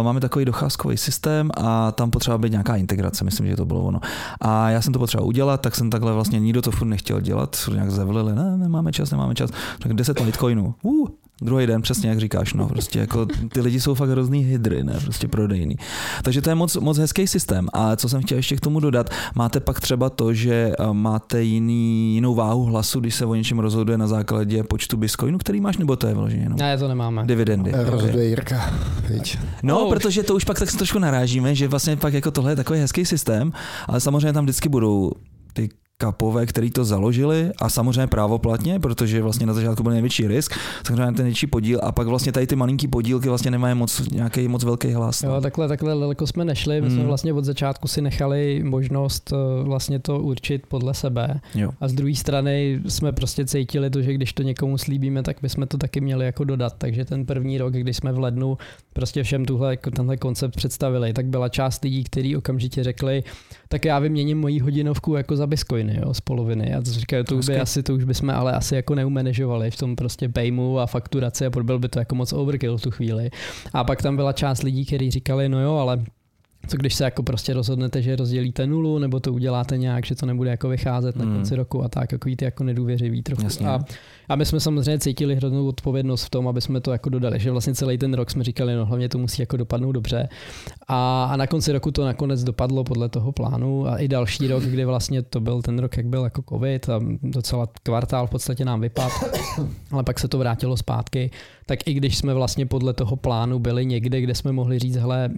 [0.01, 3.99] máme takový docházkový systém a tam potřeba být nějaká integrace, myslím, že to bylo ono.
[4.41, 7.69] A já jsem to potřeboval udělat, tak jsem takhle vlastně nikdo to furt nechtěl dělat,
[7.73, 9.51] nějak zavlili, ne, nemáme čas, nemáme čas.
[9.79, 10.75] Tak 10 bitcoinů.
[10.81, 11.07] Uh,
[11.41, 14.93] Druhý den, přesně jak říkáš, no, prostě jako ty lidi jsou fakt hrozný hydry, ne,
[15.03, 15.75] prostě prodejný.
[16.23, 17.67] Takže to je moc, moc hezký systém.
[17.73, 21.43] A co jsem chtěl ještě k tomu dodat, máte pak třeba to, že eh, máte
[21.43, 25.77] jiný, jinou váhu hlasu, když se o něčem rozhoduje na základě počtu bitcoinů, který máš,
[25.77, 26.59] nebo to je vloženě jenom?
[26.59, 27.25] Ne, to nemáme.
[27.25, 27.71] Dividendy.
[27.71, 28.73] No, rozhoduje Jirka.
[29.09, 29.37] Víč.
[29.63, 29.89] No, oh.
[29.89, 33.05] protože to už pak tak trošku narážíme, že vlastně pak jako tohle je takový hezký
[33.05, 33.51] systém,
[33.87, 35.11] ale samozřejmě tam vždycky budou
[35.53, 35.69] ty
[36.01, 40.53] kapové, který to založili a samozřejmě právoplatně, protože vlastně na začátku byl největší risk,
[40.87, 44.47] samozřejmě ten největší podíl a pak vlastně tady ty malinký podílky vlastně nemají moc nějaký
[44.47, 45.23] moc velký hlas.
[45.23, 45.35] No.
[45.35, 46.97] Jo, takhle, takhle daleko jsme nešli, my hmm.
[46.97, 51.71] jsme vlastně od začátku si nechali možnost eh, vlastně to určit podle sebe jo.
[51.81, 55.67] a z druhé strany jsme prostě cítili to, že když to někomu slíbíme, tak bychom
[55.67, 58.57] to taky měli jako dodat, takže ten první rok, když jsme v lednu
[58.93, 63.23] prostě všem tuhle, tenhle koncept představili, tak byla část lidí, kteří okamžitě řekli,
[63.71, 66.73] tak já vyměním moji hodinovku jako za bitcoiny, jo, z poloviny.
[66.73, 69.77] A to říkají, to už by asi, to už bychom ale asi jako neumanežovali v
[69.77, 73.29] tom prostě paymu a fakturaci a byl by to jako moc overkill v tu chvíli.
[73.73, 76.03] A pak tam byla část lidí, kteří říkali, no jo, ale
[76.67, 80.25] co když se jako prostě rozhodnete, že rozdělíte nulu, nebo to uděláte nějak, že to
[80.25, 81.29] nebude jako vycházet hmm.
[81.29, 83.43] na konci roku a tak, jako ty jako nedůvěřivý trochu.
[83.43, 83.67] Jasně.
[83.67, 83.79] A,
[84.29, 87.51] a my jsme samozřejmě cítili hroznou odpovědnost v tom, aby jsme to jako dodali, že
[87.51, 90.29] vlastně celý ten rok jsme říkali, no hlavně to musí jako dopadnout dobře.
[90.87, 94.63] A, a na konci roku to nakonec dopadlo podle toho plánu a i další rok,
[94.63, 98.65] kdy vlastně to byl ten rok, jak byl jako covid a docela kvartál v podstatě
[98.65, 99.13] nám vypadl,
[99.91, 101.31] ale pak se to vrátilo zpátky,
[101.65, 105.29] tak i když jsme vlastně podle toho plánu byli někde, kde jsme mohli říct, hele,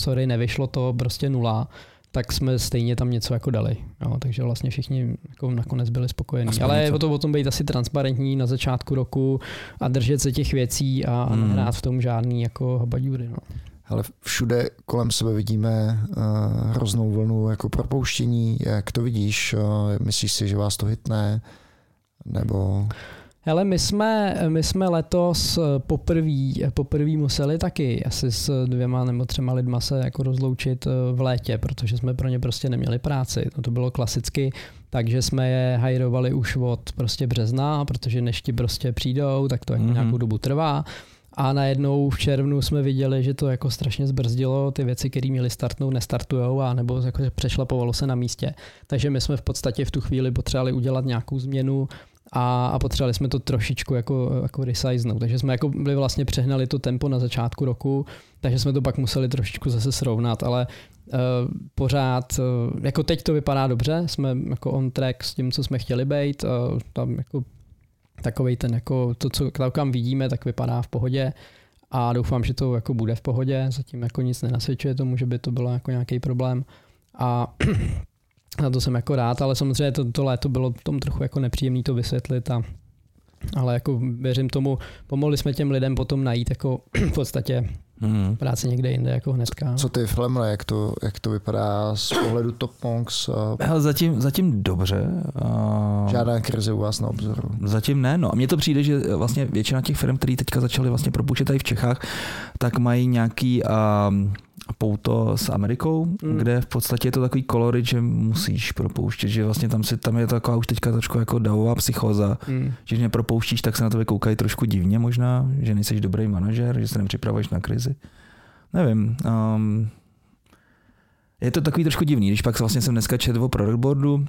[0.00, 1.68] sorry, nevyšlo to, prostě nula,
[2.12, 3.76] tak jsme stejně tam něco jako dali.
[4.02, 6.48] Jo, takže vlastně všichni jako nakonec byli spokojení.
[6.48, 6.94] Aspoň Ale něco.
[6.94, 9.40] je to o tom být asi transparentní na začátku roku
[9.80, 11.48] a držet se těch věcí a, a Hmm.
[11.48, 13.28] nehrát v tom žádný jako habaďury.
[13.28, 13.36] No.
[13.86, 18.56] Ale všude kolem sebe vidíme uh, hroznou vlnu jako propouštění.
[18.66, 19.54] Jak to vidíš?
[19.54, 19.60] Uh,
[20.06, 21.40] myslíš si, že vás to hitne?
[22.24, 22.88] Nebo
[23.50, 29.52] Hele, my jsme, my jsme letos poprvé poprvý museli taky asi s dvěma nebo třema
[29.52, 33.50] lidma se jako rozloučit eh, v létě, protože jsme pro ně prostě neměli práci.
[33.56, 34.50] No to bylo klasicky,
[34.90, 39.74] takže jsme je hajrovali už od prostě března, protože než ti prostě přijdou, tak to
[39.74, 39.92] mm-hmm.
[39.92, 40.84] nějakou dobu trvá.
[41.34, 45.50] A najednou v červnu jsme viděli, že to jako strašně zbrzdilo, ty věci, které měly
[45.50, 48.54] startnout, nestartujou, a nebo jako přešlapovalo se na místě.
[48.86, 51.88] Takže my jsme v podstatě v tu chvíli potřebovali udělat nějakou změnu
[52.32, 55.20] a, a potřebovali jsme to trošičku jako, jako resizenout.
[55.20, 58.06] Takže jsme jako byli vlastně přehnali to tempo na začátku roku,
[58.40, 60.66] takže jsme to pak museli trošičku zase srovnat, ale
[61.12, 61.18] uh,
[61.74, 65.78] pořád, uh, jako teď to vypadá dobře, jsme jako on track s tím, co jsme
[65.78, 67.44] chtěli být, uh, tam jako
[68.22, 71.32] takovej ten jako to, co kam vidíme, tak vypadá v pohodě
[71.90, 75.38] a doufám, že to jako bude v pohodě, zatím jako nic nenasvědčuje tomu, že by
[75.38, 76.64] to bylo jako nějaký problém
[77.18, 77.54] a
[78.60, 81.40] na to jsem jako rád, ale samozřejmě to, to léto bylo v tom trochu jako
[81.40, 82.62] nepříjemný to vysvětlit a
[83.56, 86.80] ale jako věřím tomu, pomohli jsme těm lidem potom najít jako
[87.10, 87.68] v podstatě
[88.02, 88.36] Hmm.
[88.36, 89.74] práci někde jinde jako hnedka.
[89.74, 93.28] co ty, Flemle, jak to, jak to vypadá z pohledu Top Monks?
[93.28, 95.06] Uh, Hele, zatím, zatím dobře.
[95.42, 96.06] A...
[96.10, 97.42] žádná krize u vás na obzoru.
[97.64, 100.88] Zatím ne, no a mně to přijde, že vlastně většina těch firm, které teďka začaly
[100.88, 102.06] vlastně propouštět tady v Čechách,
[102.58, 104.32] tak mají nějaký um,
[104.78, 106.36] pouto s Amerikou, Mm.
[106.36, 110.16] kde v podstatě je to takový kolorit, že musíš propouštět, že vlastně tam, si, tam
[110.16, 112.64] je to taková už teďka trošku jako davová psychoza, Mm.
[112.64, 116.28] že když mě propouštíš, tak se na tebe koukají trošku divně možná, že nejsi dobrý
[116.28, 117.94] manažer, že se nepřipravuješ na krizi.
[118.72, 119.16] Nevím.
[119.56, 119.88] Um,
[121.40, 124.24] je to takový trošku divný, když pak vlastně jsem dneska četl o product boardu,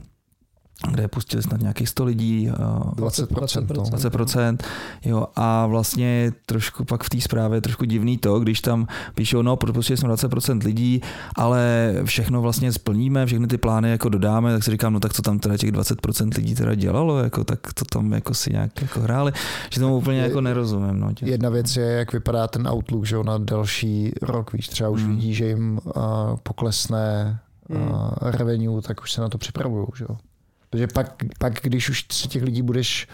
[0.91, 3.67] kde pustili snad nějakých 100 lidí, uh, 20%.
[3.77, 3.83] no.
[3.83, 4.57] 20%,
[5.05, 9.41] jo, a vlastně trošku pak v té zprávě je trošku divný to, když tam píšou,
[9.41, 11.01] no, propustili jsme 20% lidí,
[11.35, 15.21] ale všechno vlastně splníme, všechny ty plány jako dodáme, tak si říkám, no tak co
[15.21, 18.99] tam teda těch 20% lidí teda dělalo, jako, tak to tam jako si nějak jako
[19.01, 19.31] hráli,
[19.73, 21.13] že tomu úplně Je- jako nerozumím, no.
[21.13, 21.25] Tě.
[21.25, 24.53] Jedna věc je, jak vypadá ten outlook že jo, na další rok.
[24.53, 25.15] Víš, třeba už Hmm.
[25.15, 25.91] vidí, že jim uh,
[26.43, 27.91] poklesne uh, Hmm.
[28.21, 29.87] revenue, tak už se na to připravují.
[29.97, 30.17] Že jo.
[30.71, 33.07] Protože pak, pak, když už si těch lidí budeš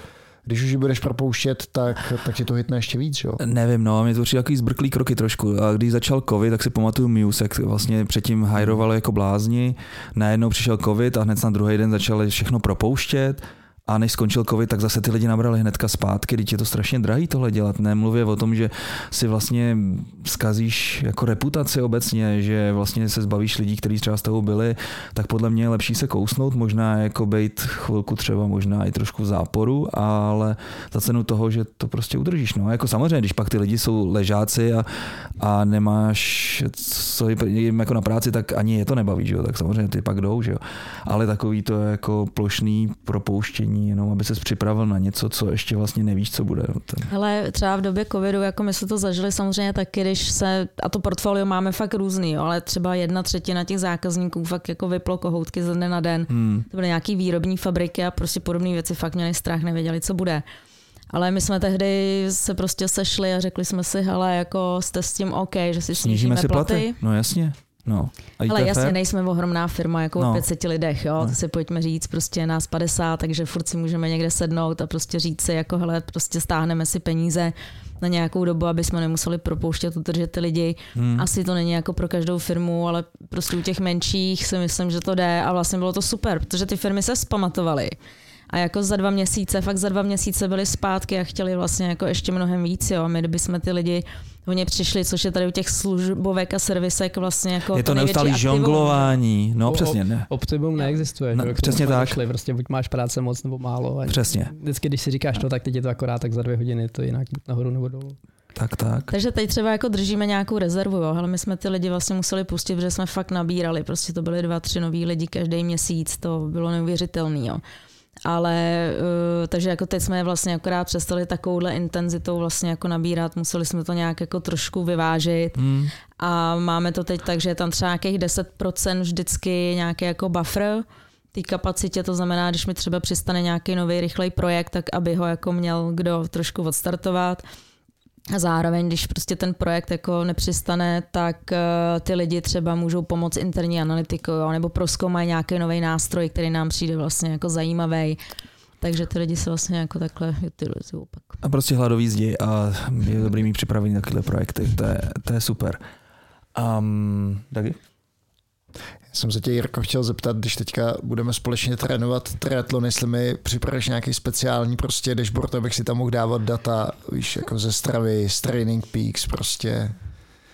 [0.48, 3.34] když už ji budeš propouštět, tak, tak ti to hitne ještě víc, jo?
[3.46, 5.64] Nevím, no, mě to přijde takový zbrklý kroky trošku.
[5.64, 9.76] A když začal covid, tak si pamatuju Muse, jak vlastně předtím hajrovali jako blázni,
[10.16, 13.42] najednou přišel covid a hned na druhý den začali všechno propouštět.
[13.88, 17.00] A než skončil covid, tak zase ty lidi nabrali hnedka zpátky, teď je to strašně
[17.00, 17.80] drahý tohle dělat.
[17.80, 18.70] Nemluvě o tom, že
[19.12, 19.78] si vlastně
[20.24, 24.76] zkazíš jako reputaci obecně, že vlastně se zbavíš lidí, kteří třeba s tebou byli,
[25.14, 29.26] tak podle mě je lepší se kousnout, možná jako být chvilku třeba možná i trošku
[29.26, 30.58] záporu, ale
[30.94, 32.54] za cenu toho, že to prostě udržíš.
[32.54, 32.72] No.
[32.72, 34.86] Jako samozřejmě, když pak ty lidi jsou ležáci a,
[35.40, 39.44] a nemáš co jim jako na práci, tak ani je to nebaví, že jo?
[39.44, 40.58] tak samozřejmě ty pak jdou, že jo.
[41.04, 46.04] Ale takový to jako plošný propouštění, jenom aby se připravil na něco, co ještě vlastně
[46.04, 46.64] nevíš, co bude.
[47.16, 50.90] Ale třeba v době covidu, jako my jsme to zažili samozřejmě taky, když se, a
[50.90, 55.18] to portfolio máme fakt různý, jo, ale třeba jedna třetina těch zákazníků fakt jako vyplo
[55.18, 56.26] kohoutky ze dne na den.
[56.30, 56.64] Hmm.
[56.72, 60.44] To byly nějaký výrobní fabriky a prostě podobné věci fakt měli strach, nevěděli, co bude.
[61.10, 65.14] Ale my jsme tehdy se prostě sešli a řekli jsme si, hele, jako jste s
[65.14, 66.74] tím OK, že si snížíme, Snížíme si platy.
[66.74, 66.96] platy?
[67.02, 67.54] No jasně.
[67.88, 68.10] No.
[68.50, 70.30] Ale jasně, nejsme ohromná firma, jako No.
[70.32, 71.28] o 500 lidech, jo, No.
[71.28, 75.20] to si pojďme říct, prostě nás 50, takže furt si můžeme někde sednout a prostě
[75.20, 77.54] říct si, jako hele, prostě stáhneme si peníze
[78.02, 80.76] na nějakou dobu, aby jsme nemuseli propouštět, udržet ty lidi.
[80.96, 81.20] Hmm.
[81.20, 85.00] Asi to není jako pro každou firmu, ale prostě u těch menších si myslím, že
[85.00, 87.90] to jde a vlastně bylo to super, protože ty firmy se zpamatovaly.
[88.50, 92.06] A jako za dva měsíce, fakt za dva měsíce byli zpátky a chtěli vlastně jako
[92.06, 93.04] ještě mnohem víc, jo.
[93.04, 94.04] A my, kdyby jsme ty lidi
[94.48, 97.94] o ně přišli, což je tady u těch službovek a servisek vlastně jako Je to
[97.94, 99.54] neustálý žonglování.
[99.56, 100.26] No O- přesně, ne.
[100.30, 101.36] Optimum neexistuje.
[101.36, 102.10] No, přesně tak.
[102.10, 104.00] Došli, prostě buď máš práce moc nebo málo.
[104.00, 104.48] A Přesně.
[104.62, 107.02] Vždycky, když si říkáš to, tak teď je to akorát tak za dvě hodiny, to
[107.02, 108.16] jinak buď nahoru nebo dolů.
[108.54, 109.12] Tak, tak.
[109.12, 112.44] Takže teď třeba jako držíme nějakou rezervu, jo, ale my jsme ty lidi vlastně museli
[112.44, 116.48] pustit, protože jsme fakt nabírali, prostě to byly dva, tři noví lidi každý měsíc, to
[116.52, 117.58] bylo neuvěřitelný, jo.
[118.26, 123.36] Ale uh, takže jako teď jsme je vlastně akorát přestali takovouhle intenzitou vlastně jako nabírat,
[123.36, 125.88] museli jsme to nějak jako trošku vyvážit Hmm.
[126.20, 130.84] a máme to teď tak, že je tam třeba nějakých 10% vždycky nějaký jako buffer
[131.32, 135.26] té kapacitě, to znamená, když mi třeba přistane nějaký nový rychlej projekt, tak aby ho
[135.26, 137.42] jako měl kdo trošku odstartovat.
[138.36, 141.58] A zároveň, když prostě ten projekt jako nepřistane, tak uh,
[142.00, 146.98] ty lidi třeba můžou pomoct interní analytikou nebo proskoumají nějaký nový nástroj, který nám přijde
[146.98, 148.18] vlastně jako zajímavý.
[148.80, 151.24] Takže ty lidi se vlastně jako takhle utilizují pak.
[151.42, 154.76] A prostě hladový zdi a je dobrý mít připravený takovéhle projekty.
[154.76, 155.80] To je, to je super.
[156.80, 157.76] Um, Dagi?
[159.18, 163.88] Jsem se tě, Jirko, chtěl zeptat, když teďka budeme společně trénovat triatlon, jestli mi připravíš
[163.88, 168.42] nějaký speciální prostě dashboard, abych si tam mohl dávat data, víš, jako ze stravy, z
[168.42, 169.92] Training Peaks prostě.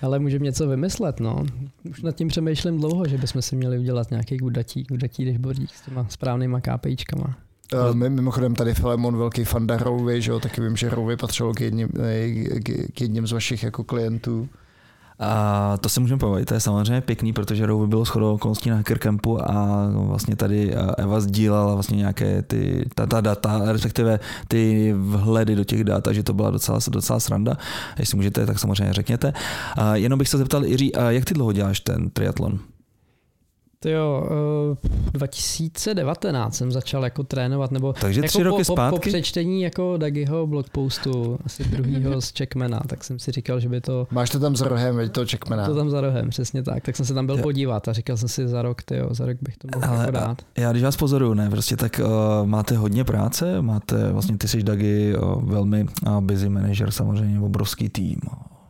[0.01, 1.45] Ale můžeme něco vymyslet, no.
[1.89, 5.82] Už nad tím přemýšlím dlouho, že bychom si měli udělat nějaký gudatí, gudatí dashboardík s
[5.82, 7.38] těma správnýma KPIčkama.
[7.93, 11.61] My, mimochodem tady Filemon velký fanda Rouvy, že jo, taky vím, že Rouvy patřilo k
[11.61, 11.88] jedním,
[12.64, 14.49] k, k jedním z vašich jako klientů.
[15.20, 18.76] A to se můžeme pobavit, to je samozřejmě pěkný, protože Rouvy bylo shodou okolností na
[18.76, 25.55] Hackercampu a vlastně tady Eva sdílela vlastně nějaké ty, ta, ta data, respektive ty vhledy
[25.55, 27.57] do těch dat, takže to byla docela, docela sranda.
[27.99, 29.34] Jestli můžete, tak samozřejmě řekněte.
[29.78, 32.59] A jenom bych se zeptal, Jiří, jak ty dlouho děláš ten triatlon?
[33.84, 34.28] To jo,
[35.12, 38.96] 2019 jsem začal jako trénovat, nebo Takže jako tři roky po, zpátky?
[38.96, 43.70] Po, po přečtení jako Dagiho blogpostu, asi druhýho z Checkmana, tak jsem si říkal, že
[43.70, 44.08] by to...
[44.12, 45.66] Máš to tam za rohem, veď to Checkmana.
[45.66, 46.84] To tam za rohem, přesně tak.
[46.84, 47.44] Tak jsem se tam byl jo.
[47.44, 50.12] podívat a říkal jsem si za rok, tyjo, za rok bych to mohl Ale jako
[50.12, 50.42] dát.
[50.58, 54.64] Já když vás pozoruju, ne, prostě tak uh, máte hodně práce, máte, vlastně ty jsi
[54.64, 58.18] Dagi uh, velmi uh, busy manager samozřejmě, obrovský tým,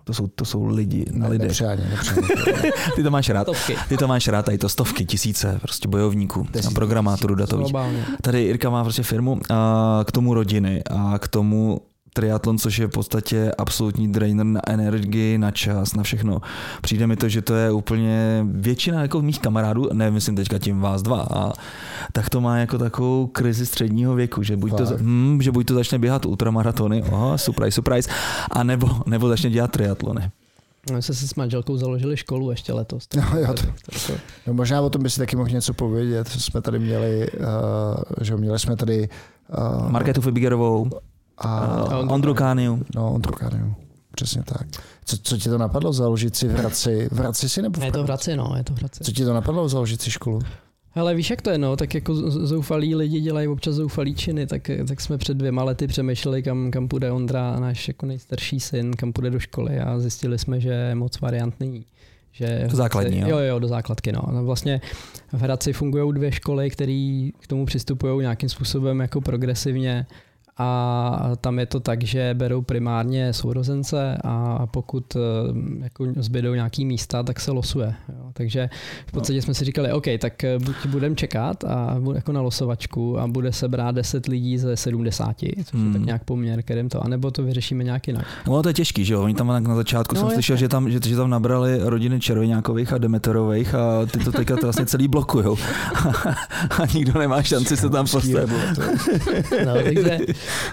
[0.03, 1.47] to jsou, to jsou lidi na lidech.
[1.47, 2.27] Nepřáně, nepřáně.
[2.95, 3.43] Ty to máš rád.
[3.43, 3.75] Stovky.
[3.89, 7.73] Ty to máš rád, tady to stovky, tisíce prostě bojovníků, a programátorů datových.
[8.21, 11.81] Tady Irka má prostě firmu a k tomu rodiny a k tomu
[12.13, 16.41] triatlon, což je v podstatě absolutní drainer na energii, na čas, na všechno.
[16.81, 21.01] Přijde mi to, že to je úplně většina jako mých kamarádů, nemyslím teďka tím vás
[21.01, 21.53] dva, a
[22.11, 25.73] tak to má jako takovou krizi středního věku, že buď, to, hm, že buď to
[25.73, 28.09] začne běhat ultramaratony, aha, surprise, surprise,
[28.51, 30.31] a nebo, nebo začne dělat triatlony.
[30.91, 33.07] My jsme si s manželkou založili školu ještě letos.
[33.15, 34.13] No, jo, to,
[34.47, 36.27] no, možná o tom by si taky mohl něco povědět.
[36.27, 37.45] Jsme tady měli, uh,
[38.21, 39.09] že měli jsme tady
[39.57, 40.89] uh, Marketu Fibigerovou,
[41.37, 42.85] a, a Ondru Kániu.
[42.95, 43.75] No, Ondru Kániu.
[44.15, 44.67] Přesně tak.
[45.05, 47.09] Co, co ti to napadlo založit si v Hradci?
[47.11, 49.03] V Hradci si nebo v Je to v Hradci, no, je to v Hradci.
[49.03, 50.39] Co ti to napadlo založit si školu?
[50.95, 54.69] Ale víš, jak to je, no, tak jako zoufalí lidi dělají občas zoufalý činy, tak,
[54.87, 59.13] tak jsme před dvěma lety přemýšleli, kam, kam půjde Ondra, náš jako nejstarší syn, kam
[59.13, 61.85] půjde do školy a zjistili jsme, že moc variant není.
[62.31, 63.27] Že do základní, jo?
[63.27, 64.21] Jo, jo, do základky, no.
[64.31, 64.81] no vlastně
[65.33, 70.05] v Hradci fungují dvě školy, které k tomu přistupují nějakým způsobem jako progresivně
[70.57, 75.19] a tam je to tak, že berou primárně sourozence a pokud eh,
[75.83, 77.95] jako zbydou nějaký místa, tak se losuje.
[78.09, 78.29] Jo.
[78.33, 78.69] Takže
[79.07, 83.19] v podstatě jsme si říkali, OK, tak eh, buď budeme čekat a jako na losovačku
[83.19, 85.57] a bude se brát 10 lidí ze 70, což hmm.
[85.57, 86.05] je tak hmm.
[86.05, 88.25] nějak poměr, kterým to, anebo to vyřešíme nějak jinak.
[88.47, 89.23] No to je těžký, že jo?
[89.23, 92.93] Oni tam na začátku no, jsem slyšel, že tam, že, že tam nabrali rodiny Červenákových
[92.93, 95.57] a Demeterových a ty to teďka to vlastně celý blokujou.
[96.81, 98.79] a nikdo nemá šanci se tam postavit.
[99.65, 100.19] no, takže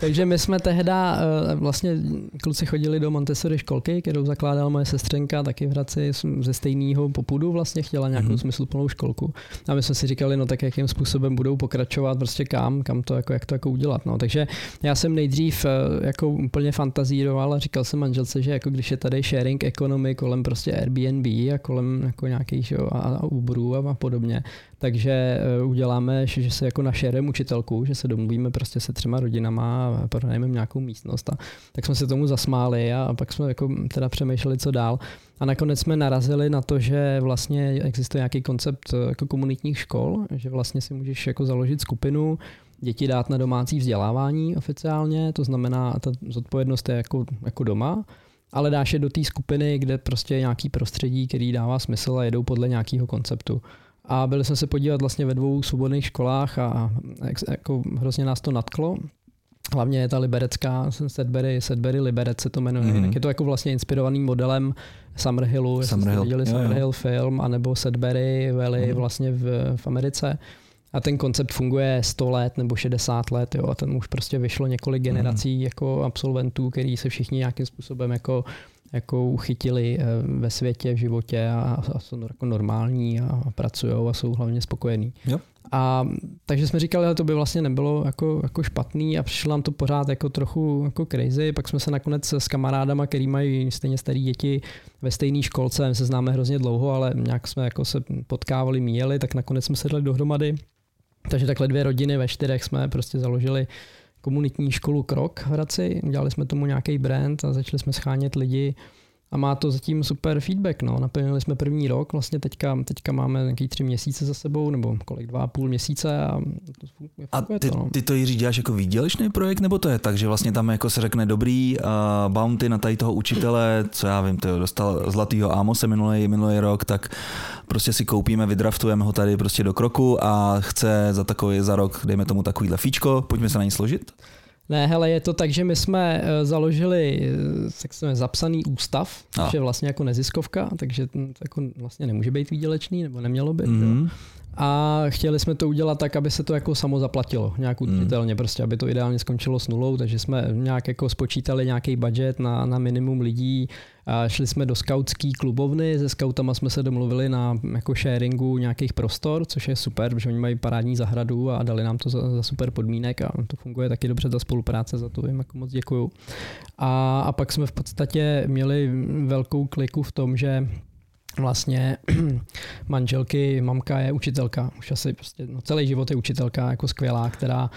[0.00, 1.18] takže my jsme tehda,
[1.52, 1.96] eh, vlastně
[2.42, 7.52] kluci chodili do Montessori školky, kterou zakládala moje sestřenka, taky v Hradci ze stejného popudu
[7.52, 8.36] vlastně chtěla nějakou mm-hmm.
[8.36, 9.34] smysluplnou školku.
[9.68, 13.14] A my jsme si říkali, no tak jakým způsobem budou pokračovat, prostě kam, kam to
[13.14, 14.06] jako, jak to jako udělat.
[14.06, 14.18] No.
[14.18, 14.46] Takže
[14.82, 18.96] já jsem nejdřív eh, jako úplně fantazíroval a říkal jsem manželce, že jako když je
[18.96, 23.94] tady sharing economy kolem prostě Airbnb a kolem jako nějakých jo, a Uberů a, a
[23.94, 24.42] podobně,
[24.81, 29.87] takže eh, uděláme, že se jako našerem učitelku, že se domluvíme prostě se třema rodinama
[30.05, 31.31] a pronajmeme nějakou místnost.
[31.31, 31.37] A
[31.72, 34.99] tak jsme se tomu zasmáli a, a pak jsme jako teda přemýšleli, co dál.
[35.41, 40.26] A nakonec jsme narazili na to, že vlastně existuje nějaký koncept eh, jako komunitních škol,
[40.31, 42.39] že vlastně si můžeš jako založit skupinu,
[42.81, 48.05] děti dát na domácí vzdělávání oficiálně, to znamená, ta zodpovědnost je jako, jako doma,
[48.53, 52.24] ale dáš je do té skupiny, kde prostě je nějaký prostředí, který dává smysl a
[52.24, 53.62] jedou podle nějakého konceptu.
[54.12, 56.90] A byli jsme se podívat vlastně ve dvou svobodných školách a
[57.50, 58.96] jako hrozně nás to natklo.
[59.74, 62.92] Hlavně je ta liberecká Sedbury, Sedbury Liberec se to jmenuje.
[62.92, 63.04] Mm.
[63.04, 64.74] je to jako vlastně inspirovaný modelem
[65.16, 66.20] Summerhillu, jestli Summerhill.
[66.20, 66.92] jste viděli Summerhill jo.
[66.92, 68.94] film, anebo Sedbury Valley mm.
[68.94, 70.38] vlastně v, v Americe.
[70.92, 74.66] A ten koncept funguje 100 let nebo 60 let, jo, a ten už prostě vyšlo
[74.66, 75.62] několik generací mm.
[75.62, 78.44] jako absolventů, který se všichni nějakým způsobem jako
[78.93, 84.09] jako uchytili eh, ve světě, v životě a, a jsou jako normální a, a pracují
[84.09, 85.12] a jsou hlavně spokojení.
[85.26, 85.38] Jo.
[85.72, 86.09] A
[86.47, 89.72] takže jsme říkali, že to by vlastně nebylo jako, jako špatný a přišlo nám to
[89.72, 91.53] pořád jako trochu jako crazy.
[91.53, 94.61] Pak jsme se nakonec s kamarádama, který mají stejně staré děti
[95.03, 99.18] ve stejné školce, my se známe hrozně dlouho, ale nějak jsme jako se potkávali, míjeli,
[99.18, 100.55] tak nakonec jsme se dali dohromady.
[101.30, 103.66] Takže takhle dvě rodiny ve čtyřech jsme prostě založili
[104.20, 106.00] komunitní školu Krok v Hradci.
[106.10, 108.74] Dělali jsme tomu nějaký brand a začali jsme schánět lidi
[109.33, 110.83] a má to zatím super feedback.
[110.83, 111.01] No.
[111.01, 115.26] Naplnili jsme první rok, vlastně teďka, teďka máme nějaký tři měsíce za sebou, nebo kolik,
[115.26, 116.41] dva a půl měsíce a
[116.81, 117.89] to funguje A ty, to, no.
[117.93, 120.91] ty to Jiří děláš jako výdělečný projekt, nebo to je tak, že vlastně tam jako
[120.91, 121.87] se řekne dobrý uh,
[122.33, 126.85] bounty na tady toho učitele, co já vím, to dostal zlatýho Amose minulý, minulý rok,
[126.85, 127.16] tak
[127.68, 132.01] prostě si koupíme, vydraftujeme ho tady prostě do kroku a chce za takový za rok,
[132.05, 134.12] dejme tomu takovýhle fíčko, pojďme se na ní složit?
[134.70, 137.32] Ne, hele, je to tak, že my jsme eh, založili
[137.82, 142.50] tak jsme zapsaný ústav, což je vlastně jako neziskovka, takže to jako vlastně nemůže být
[142.50, 143.66] výdělečný, nebo nemělo by.
[143.66, 144.08] Mm.
[144.55, 147.90] A chtěli jsme to udělat tak, aby se to jako samo zaplatilo, nějak hmm.
[147.90, 148.38] udržitelně, mm.
[148.38, 152.66] prostě, aby to ideálně skončilo s nulou, takže jsme nějak jako spočítali nějaký budget na,
[152.66, 153.68] na minimum lidí,
[154.07, 158.92] a šli jsme do skautský klubovny, se skautama jsme se domluvili na jako sharingu nějakých
[158.92, 162.42] prostor, což je super, protože oni mají parádní zahradu a dali nám to za, za
[162.42, 166.11] super podmínek a to funguje taky dobře ta spolupráce, za to jim jako moc děkuju.
[166.78, 168.90] A, a pak jsme v podstatě měli
[169.26, 170.68] velkou kliku v tom, že
[171.39, 171.97] vlastně
[172.89, 177.70] manželky, mamka je učitelka, už asi prostě no, celý život je učitelka jako skvělá, která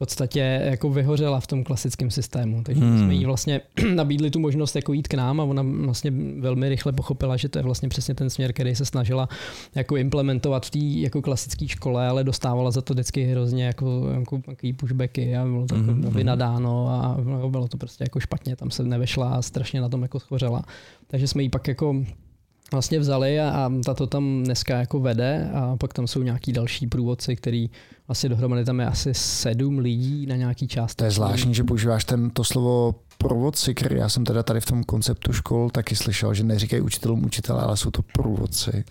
[0.00, 2.62] podstatě jako vyhořela v tom klasickém systému.
[2.62, 2.98] Takže hmm.
[2.98, 3.60] jsme jí vlastně
[3.94, 7.58] nabídli tu možnost jako jít k nám a ona vlastně velmi rychle pochopila, že to
[7.58, 9.28] je vlastně přesně ten směr, který se snažila
[9.74, 14.40] jako implementovat v té jako klasické škole, ale dostávala za to vždycky hrozně jako, jako
[14.76, 16.10] pushbacky a bylo to jako hmm.
[16.10, 17.16] vynadáno a
[17.48, 20.62] bylo to prostě jako špatně, tam se nevešla a strašně na tom jako schořela.
[21.06, 22.04] Takže jsme jí pak jako
[22.72, 26.52] vlastně vzali a, a ta to tam dneska jako vede a pak tam jsou nějaký
[26.52, 27.70] další průvodci, který
[28.08, 30.94] vlastně dohromady tam je asi sedm lidí na nějaký část.
[30.94, 34.66] To je zvláštní, že používáš ten, to slovo průvodci, který já jsem teda tady v
[34.66, 38.84] tom konceptu škol taky slyšel, že neříkají učitelům učitelé, ale jsou to průvodci.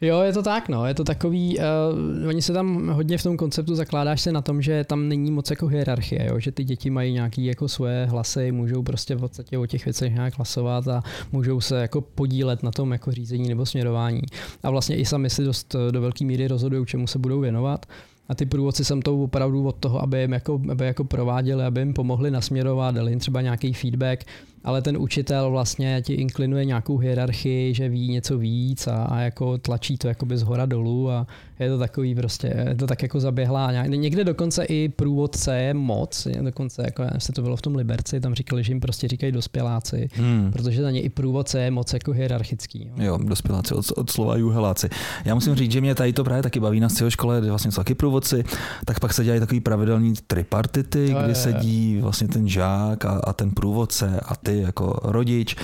[0.00, 3.36] Jo, je to tak, no, je to takový, uh, oni se tam hodně v tom
[3.36, 6.90] konceptu zakládáš se na tom, že tam není moc jako hierarchie, jo, že ty děti
[6.90, 11.02] mají nějaký jako svoje hlasy, můžou prostě v podstatě o těch věcech nějak hlasovat a
[11.32, 14.22] můžou se jako podílet na tom jako řízení nebo směrování.
[14.62, 17.86] A vlastně i sami si dost eh, do velké míry rozhodují, čemu se budou věnovat.
[18.28, 21.80] A ty průvodci jsem to opravdu od toho, aby jim jako, aby jako prováděli, aby
[21.80, 24.24] jim pomohli nasměrovat, dali jim třeba nějaký feedback,
[24.66, 29.58] ale ten učitel vlastně ti inklinuje nějakou hierarchii, že ví něco víc a, a jako
[29.58, 31.26] tlačí to jakoby z hora dolů a
[31.58, 33.72] je to takový prostě, je to tak jako zaběhlá.
[33.86, 38.34] Někde dokonce i průvodce je moc, dokonce jako se to bylo v tom Liberci, tam
[38.34, 40.52] říkali, že jim prostě říkají dospěláci, hmm.
[40.52, 42.90] protože za ně i průvodce je moc jako hierarchický.
[42.96, 44.88] Jo, jo dospěláci od, od slova juheláci.
[45.24, 47.80] Já musím říct, že mě tady to právě taky baví na škole, kde vlastně jsou
[47.80, 48.44] taky průvodci,
[48.84, 53.50] tak pak se dělají takový pravidelný tripartity, kdy sedí vlastně ten žák a, a ten
[53.50, 55.56] průvodce a ty jako rodič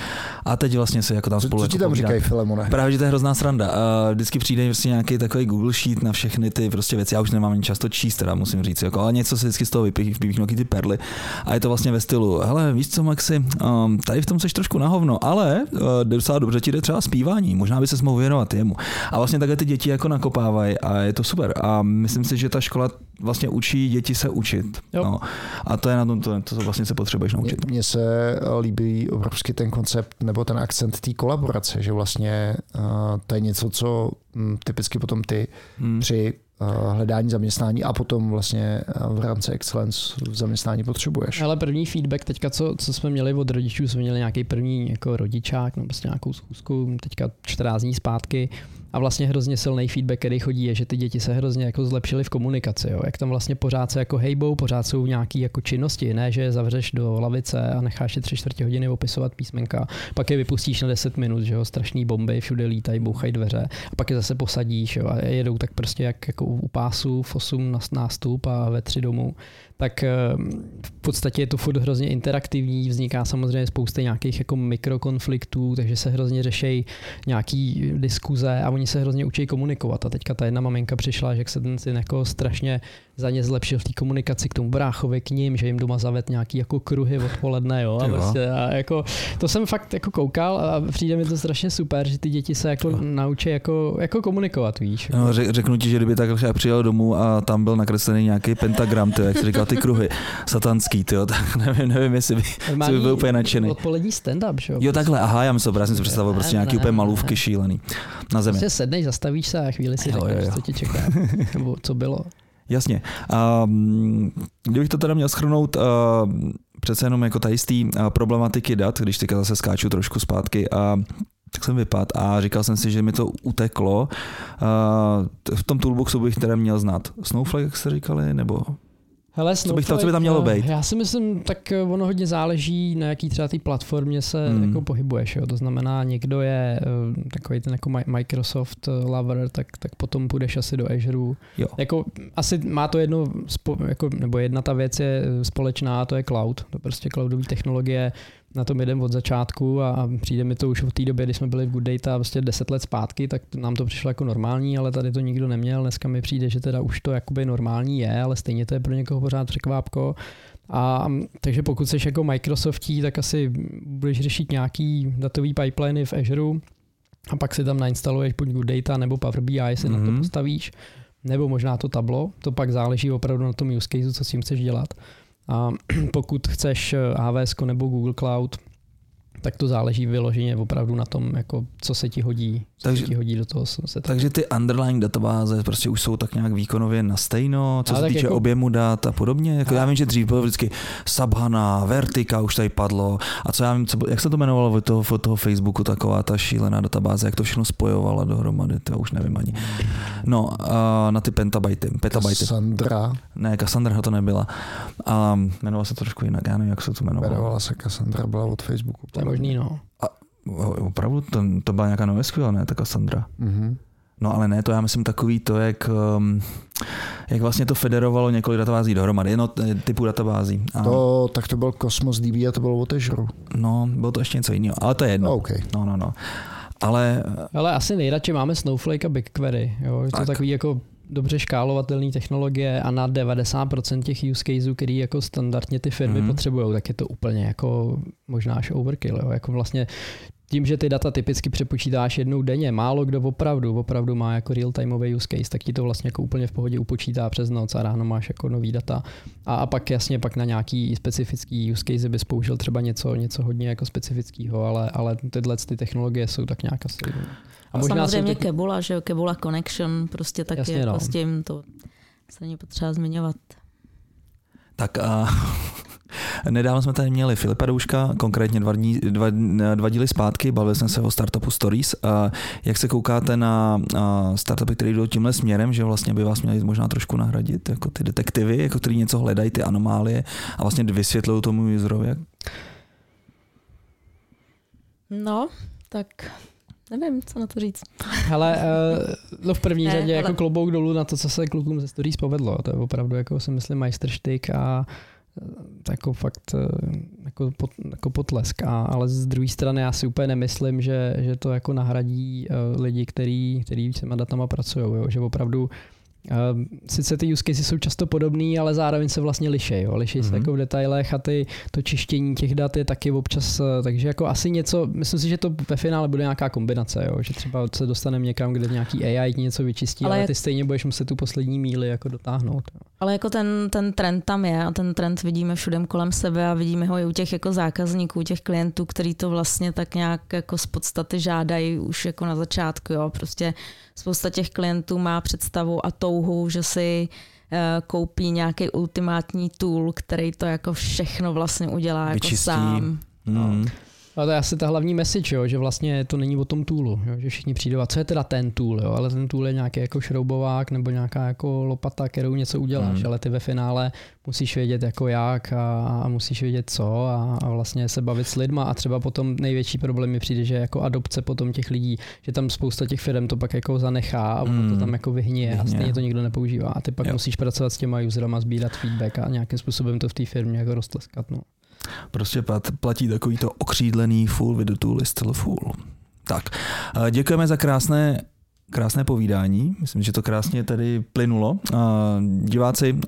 [0.45, 1.61] a teď vlastně se jako tam spolu.
[1.61, 2.67] Co, co ti jako tam říkají, Filemone?
[2.69, 3.71] Právě, že to je hrozná sranda.
[4.13, 7.15] Vždycky přijde vlastně nějaký takový Google sheet na všechny ty prostě věci.
[7.15, 9.69] Já už nemám ani často číst, teda musím říct, jako, ale něco se vždycky z
[9.69, 10.97] toho vypíchnu, ty perly.
[11.45, 13.45] A je to vlastně ve stylu, hele, víš co, Maxi,
[13.85, 17.01] um, tady v tom seš trošku na hovno, ale uh, docela dobře ti jde třeba
[17.01, 18.75] zpívání, možná by se mohl věnovat jemu.
[19.11, 21.53] A vlastně takhle ty děti jako nakopávají a je to super.
[21.61, 22.89] A myslím si, že ta škola
[23.21, 24.81] vlastně učí děti se učit.
[24.93, 25.19] No.
[25.65, 27.65] A to je na tom, to, to vlastně se potřebuješ naučit.
[27.65, 32.83] Mně se líbí obrovský ten koncept nebo ten akcent té kolaborace, že vlastně uh,
[33.27, 35.47] to je něco, co um, typicky potom ty
[35.77, 35.99] hmm.
[35.99, 41.41] při uh, hledání zaměstnání a potom vlastně v rámci Excellence v zaměstnání potřebuješ.
[41.41, 45.17] Ale první feedback teďka, co, co jsme měli od rodičů, jsme měli nějaký první jako
[45.17, 48.49] rodičák, no prostě nějakou schůzku, teďka 14 dní zpátky,
[48.93, 52.23] a vlastně hrozně silný feedback, který chodí, je, že ty děti se hrozně jako zlepšily
[52.23, 52.89] v komunikaci.
[52.91, 53.01] Jo.
[53.05, 56.51] Jak tam vlastně pořád se jako hejbou, pořád jsou nějaké jako činnosti, ne, že je
[56.51, 60.87] zavřeš do lavice a necháš je tři čtvrtě hodiny opisovat písmenka, pak je vypustíš na
[60.87, 64.95] 10 minut, že jo, strašný bomby, všude lítají, bouchají dveře, a pak je zase posadíš
[64.95, 69.01] jo, a jedou tak prostě jak jako u pásu v 8 nástup a ve 3
[69.01, 69.35] domů
[69.77, 70.09] tak eh,
[70.85, 76.09] v podstatě je to furt hrozně interaktivní, vzniká samozřejmě spousta nějakých jako mikrokonfliktů, takže se
[76.09, 76.85] hrozně řeší
[77.27, 80.05] nějaký diskuze a oni se hrozně učí komunikovat.
[80.05, 82.81] A teďka ta jedna maminka přišla, že se ten syn jako strašně
[83.17, 86.29] za ně zlepšil v té komunikaci k tomu bráchovi, k ním, že jim doma zaved
[86.29, 89.03] nějaký jako kruhy odpoledne, jo, a, prostě, a jako,
[89.37, 92.69] to jsem fakt jako koukal a přijde mi to strašně super, že ty děti se
[92.69, 95.09] jako naučí jako, jako komunikovat, víš.
[95.09, 95.17] Jako.
[95.17, 99.21] No, řeknu ti, že kdyby takhle přijel domů a tam byl nakreslený nějaký pentagram, ty,
[99.21, 100.09] jak jsi říkal, ty kruhy
[100.47, 102.41] satanský, ty, tak nevím, nevím, jestli by,
[102.91, 103.71] by byl úplně nadšený.
[103.71, 104.79] Odpolední stand-up, že jo?
[104.81, 107.81] Jo, takhle, aha, já myslím, že si představil prostě nějaký úplně malůvky šílený
[108.33, 108.53] na zemi.
[108.53, 110.99] Prostě sedneš, zastavíš se a chvíli si řekneš, co tě čeká,
[111.53, 112.19] nebo co bylo.
[112.69, 113.01] Jasně.
[113.63, 114.31] Um,
[114.63, 115.83] kdybych to teda měl schrnout, uh,
[116.79, 120.97] přece jenom jako z té uh, problematiky dat, když teďka zase skáču trošku zpátky a
[121.51, 124.09] tak jsem vypad a říkal jsem si, že mi to uteklo.
[125.51, 128.65] Uh, v tom toolboxu bych teda měl znát Snowflake, jak jste říkali, nebo
[129.35, 130.65] Hele, Co bych to, co by tam mělo být?
[130.65, 134.63] Já si myslím, tak eh, ono hodně záleží, na jaký třeba té platformě se hmm.
[134.63, 135.35] jako pohybuješ.
[135.35, 135.47] Jo.
[135.47, 140.27] To znamená, někdo je uh, takový ten jako Mi- Microsoft eh, lover, tak, tak potom
[140.27, 141.35] půjdeš asi do Azure.
[141.57, 141.67] Jo.
[141.77, 142.05] Jako,
[142.35, 143.25] asi má to jedno,
[143.87, 146.65] jako, nebo jedna ta věc je eh, společná, a to je cloud.
[146.69, 148.11] To prostě cloudové technologie,
[148.55, 151.33] na tom jedem od začátku a, a přijde mi to už od té doby, kdy
[151.33, 154.77] jsme byli v Good Data prostě 10 let zpátky, tak nám to přišlo jako normální,
[154.77, 155.81] ale tady to nikdo neměl.
[155.81, 158.93] Dneska mi přijde, že teda už to jakoby normální je, ale stejně to je pro
[158.93, 160.15] někoho pořád překvápko.
[160.69, 163.51] A mm, takže pokud jsi jako Microsoftí, tak asi
[163.85, 166.59] budeš řešit nějaký datový pipeliny v Azure
[167.29, 169.91] a pak si tam nainstaluješ buď Good Data nebo Power BI, si mm-hmm.
[169.91, 170.17] na to Mhm.
[170.17, 170.71] postavíš,
[171.23, 174.41] nebo možná to tablo, to pak záleží opravdu na tom use case, co s tím
[174.41, 174.87] chceš dělat.
[175.47, 175.69] A
[176.13, 178.57] pokud chceš eh, AWS nebo Google Cloud,
[179.41, 183.15] tak to záleží vyloženě opravdu na tom, jako co se ti hodí, Takže- se ti
[183.15, 187.17] hodí do toho se Takže ty underlying databáze prostě už jsou tak nějak výkonově na
[187.17, 189.57] stejno, co Ale se týče jako- objemu dat a podobně.
[189.59, 190.69] Jako já vím, že dřív bylo vždycky
[191.07, 194.85] Subhana, Vertica už tady padlo a co já vím, co, jak se to jmenovalo od
[194.85, 199.11] toho, od toho Facebooku, taková ta šílená databáze, jak to všechno spojovala dohromady, to už
[199.11, 199.53] nevím ani.
[200.25, 202.39] No, a na ty pentabajty, petabajty.
[202.45, 204.47] Cassandra, Ne, Cassandra to nebyla.
[205.05, 207.31] A jmenovala se to trošku jinak, já nevím, jak se to jmenovalo.
[207.33, 209.07] jmenovala se Cassandra, byla od Facebooku.
[209.11, 209.79] To je možný, no.
[210.03, 210.22] O-
[210.79, 213.25] Opravdu, to, to byla nějaká NoSQL, ne, ta Cassandra.
[213.37, 213.77] Mhm.
[214.21, 216.41] No ale ne, to já myslím takový to, jak, um,
[217.29, 220.65] jak vlastně to federovalo několik databází dohromady, no t- typu databází.
[220.73, 223.23] A, To, tak to byl Cosmos DB a to bylo od Azure.
[223.55, 225.29] No, bylo to ještě něco jiného, ale to je jedno.
[225.29, 225.49] No, OK.
[225.75, 226.13] No, no, no.
[226.81, 227.23] Ale
[227.53, 229.77] Ale asi nejradši máme Snowflake a BigQuery.
[229.81, 230.01] Jo?
[230.01, 230.27] Je to Tak.
[230.27, 235.89] takový jako dobře škálovatelné technologie a na 90% těch use caseů, který jako standardně ty
[235.89, 236.27] firmy mm-hmm.
[236.27, 239.19] potřebují, tak je to úplně jako možná až overkill.
[239.23, 239.29] Jo?
[239.31, 239.87] Jako vlastně
[240.53, 245.15] tím, že ty data typicky přepočítáš jednou denně, málo kdo opravdu, opravdu má jako real-timeový
[245.15, 248.05] use case, tak ti to vlastně jako úplně v pohodě upočítá přes noc a ráno
[248.05, 249.03] máš jako nový data.
[249.45, 253.43] A, a pak jasně pak na nějaký specifický use case bys použil třeba něco, něco
[253.43, 256.97] hodně jako specifického, ale, ale tyhle ty technologie jsou tak nějak asi
[257.73, 260.99] A možná samozřejmě to- Kebula, že jo, Kebula Connection, prostě taky Jasně, jako no.
[260.99, 261.63] s tím to
[262.31, 263.35] se není potřeba zmiňovat.
[264.75, 265.27] tak a
[266.49, 269.29] nedávno jsme tady měli Filipa Douška, konkrétně dva, dní, dva,
[269.75, 271.95] dva díly zpátky, bavili jsme se o startupu Stories.
[272.03, 272.31] A
[272.65, 273.81] jak se koukáte na
[274.35, 278.03] startupy, které jdou tímhle směrem, že vlastně by vás měli možná trošku nahradit, jako ty
[278.03, 280.23] detektivy, jako který něco hledají, ty anomálie
[280.57, 282.17] a vlastně vysvětlují tomu userovi, jak
[285.09, 285.49] No,
[285.89, 286.07] tak
[286.97, 287.81] nevím, co na to říct.
[288.03, 289.13] Hele, uh,
[289.45, 291.87] no v první Ne, řadě jako ale- klobouk dolů na to, co se klukům ze
[291.87, 292.57] Stories povedlo.
[292.63, 294.85] To je opravdu, jako si myslím, majstrštyk a
[295.41, 296.67] eh, jako fakt eh,
[297.25, 298.63] jako, pot, jako potlesk.
[298.63, 302.47] A, ale z druhé strany já si úplně nemyslím, že, že to jako nahradí
[302.79, 304.85] lidi, který, který s těma datama pracují.
[304.85, 305.05] Jo?
[305.09, 305.69] Že opravdu Uh,
[306.89, 309.81] sice ty use cases jsou často podobný, ale zároveň se vlastně liší.
[309.81, 309.95] Jo?
[309.95, 310.23] Liší mm-hmm.
[310.23, 310.37] se Mhm.
[310.37, 314.27] jako v detailech a ty, to čištění těch dat je taky občas, eh, takže jako
[314.27, 317.17] asi něco, myslím si, že to ve finále bude nějaká kombinace, jo?
[317.21, 320.63] že třeba se dostaneme někam, kde nějaký AI něco vyčistí, ale, Ale jak- ty stejně
[320.65, 322.63] budeš muset tu poslední míli jako dotáhnout.
[322.73, 322.79] Jo?
[322.99, 326.53] Ale jako ten, ten trend tam je a ten trend vidíme všude kolem sebe a
[326.53, 330.57] vidíme ho i u těch jako zákazníků, těch klientů, který to vlastně tak nějak jako
[330.57, 332.93] z podstaty žádají už jako na začátku.
[332.93, 333.09] Jo.
[333.13, 333.53] Prostě
[333.95, 337.09] spousta těch klientů má představu a touhu, že si
[337.51, 342.37] eh, koupí nějaký ultimátní tool, který to jako všechno vlastně udělá jako Vyčistí.
[342.37, 342.99] sám.
[343.25, 343.65] mm,
[344.15, 345.47] Ale to je asi ta hlavní message, jo?
[345.47, 347.13] že vlastně to není o tom toolu, jo?
[347.17, 348.91] že všichni přijdou a co je teda ten tool, jo?
[348.91, 353.05] ale ten tool je nějaký jako šroubovák nebo nějaká jako lopata, kterou něco uděláš, Hmm.
[353.07, 353.91] ale ty ve finále
[354.27, 358.35] musíš vědět jako jak a, a musíš vědět co a, a vlastně se bavit s
[358.35, 362.31] lidma a třeba potom největší problém mi přijde, že jako adopce potom těch lidí, že
[362.31, 364.69] tam spousta těch firm to pak jako zanechá a ono Hmm.
[364.69, 367.13] to tam jako vyhníje a stejně to nikdo nepoužívá a ty pak Jo.
[367.13, 370.75] musíš pracovat s těma userama, sbírat feedback a nějakým způsobem to v té firmě jako
[370.75, 371.31] roztleskat.
[371.31, 371.37] No.
[372.11, 375.71] Prostě plat, platí takový to okřídlený full with the tool is still full.
[376.23, 376.43] Tak,
[377.11, 378.21] děkujeme za krásné
[378.71, 379.75] krásné povídání.
[379.81, 381.59] Myslím, že to krásně tady plynulo.
[382.39, 382.99] Diváci,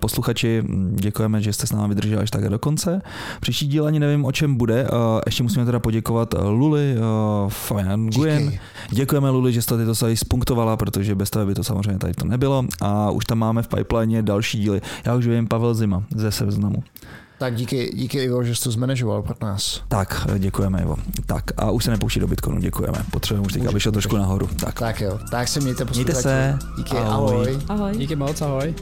[0.00, 0.62] posluchači,
[0.94, 3.02] děkujeme, že jste s námi vydrželi až takhle do konce.
[3.40, 4.88] Příští díl ani nevím, o čem bude.
[5.26, 6.96] Ještě musíme teda poděkovat Luli,
[8.14, 8.46] Guyen.
[8.46, 8.60] Díky.
[8.90, 12.24] Děkujeme Luli, že jste to tady spunktovala, protože bez toho by to samozřejmě tady to
[12.24, 12.64] nebylo.
[12.80, 14.80] A už tam máme v pipeline další díly.
[15.04, 16.82] Já už vím Pavel Zima ze Seznamu.
[17.38, 19.82] Tak díky, díky Ivo, že jsi to zmanežoval pro nás.
[19.88, 20.96] Tak, děkujeme, Ivo.
[21.26, 22.98] Tak a už se nepouští do Bitcoinu, děkujeme.
[23.10, 24.46] Potřebujeme už teď, aby šel trošku nahoru.
[24.46, 26.22] Tak, Tak jo, tak se mějte mějte posluchači.
[26.22, 26.58] se.
[26.76, 27.34] Díky, Ahoj.
[27.34, 27.58] ahoj.
[27.68, 27.96] Ahoj.
[27.96, 28.74] Díky moc, ahoj.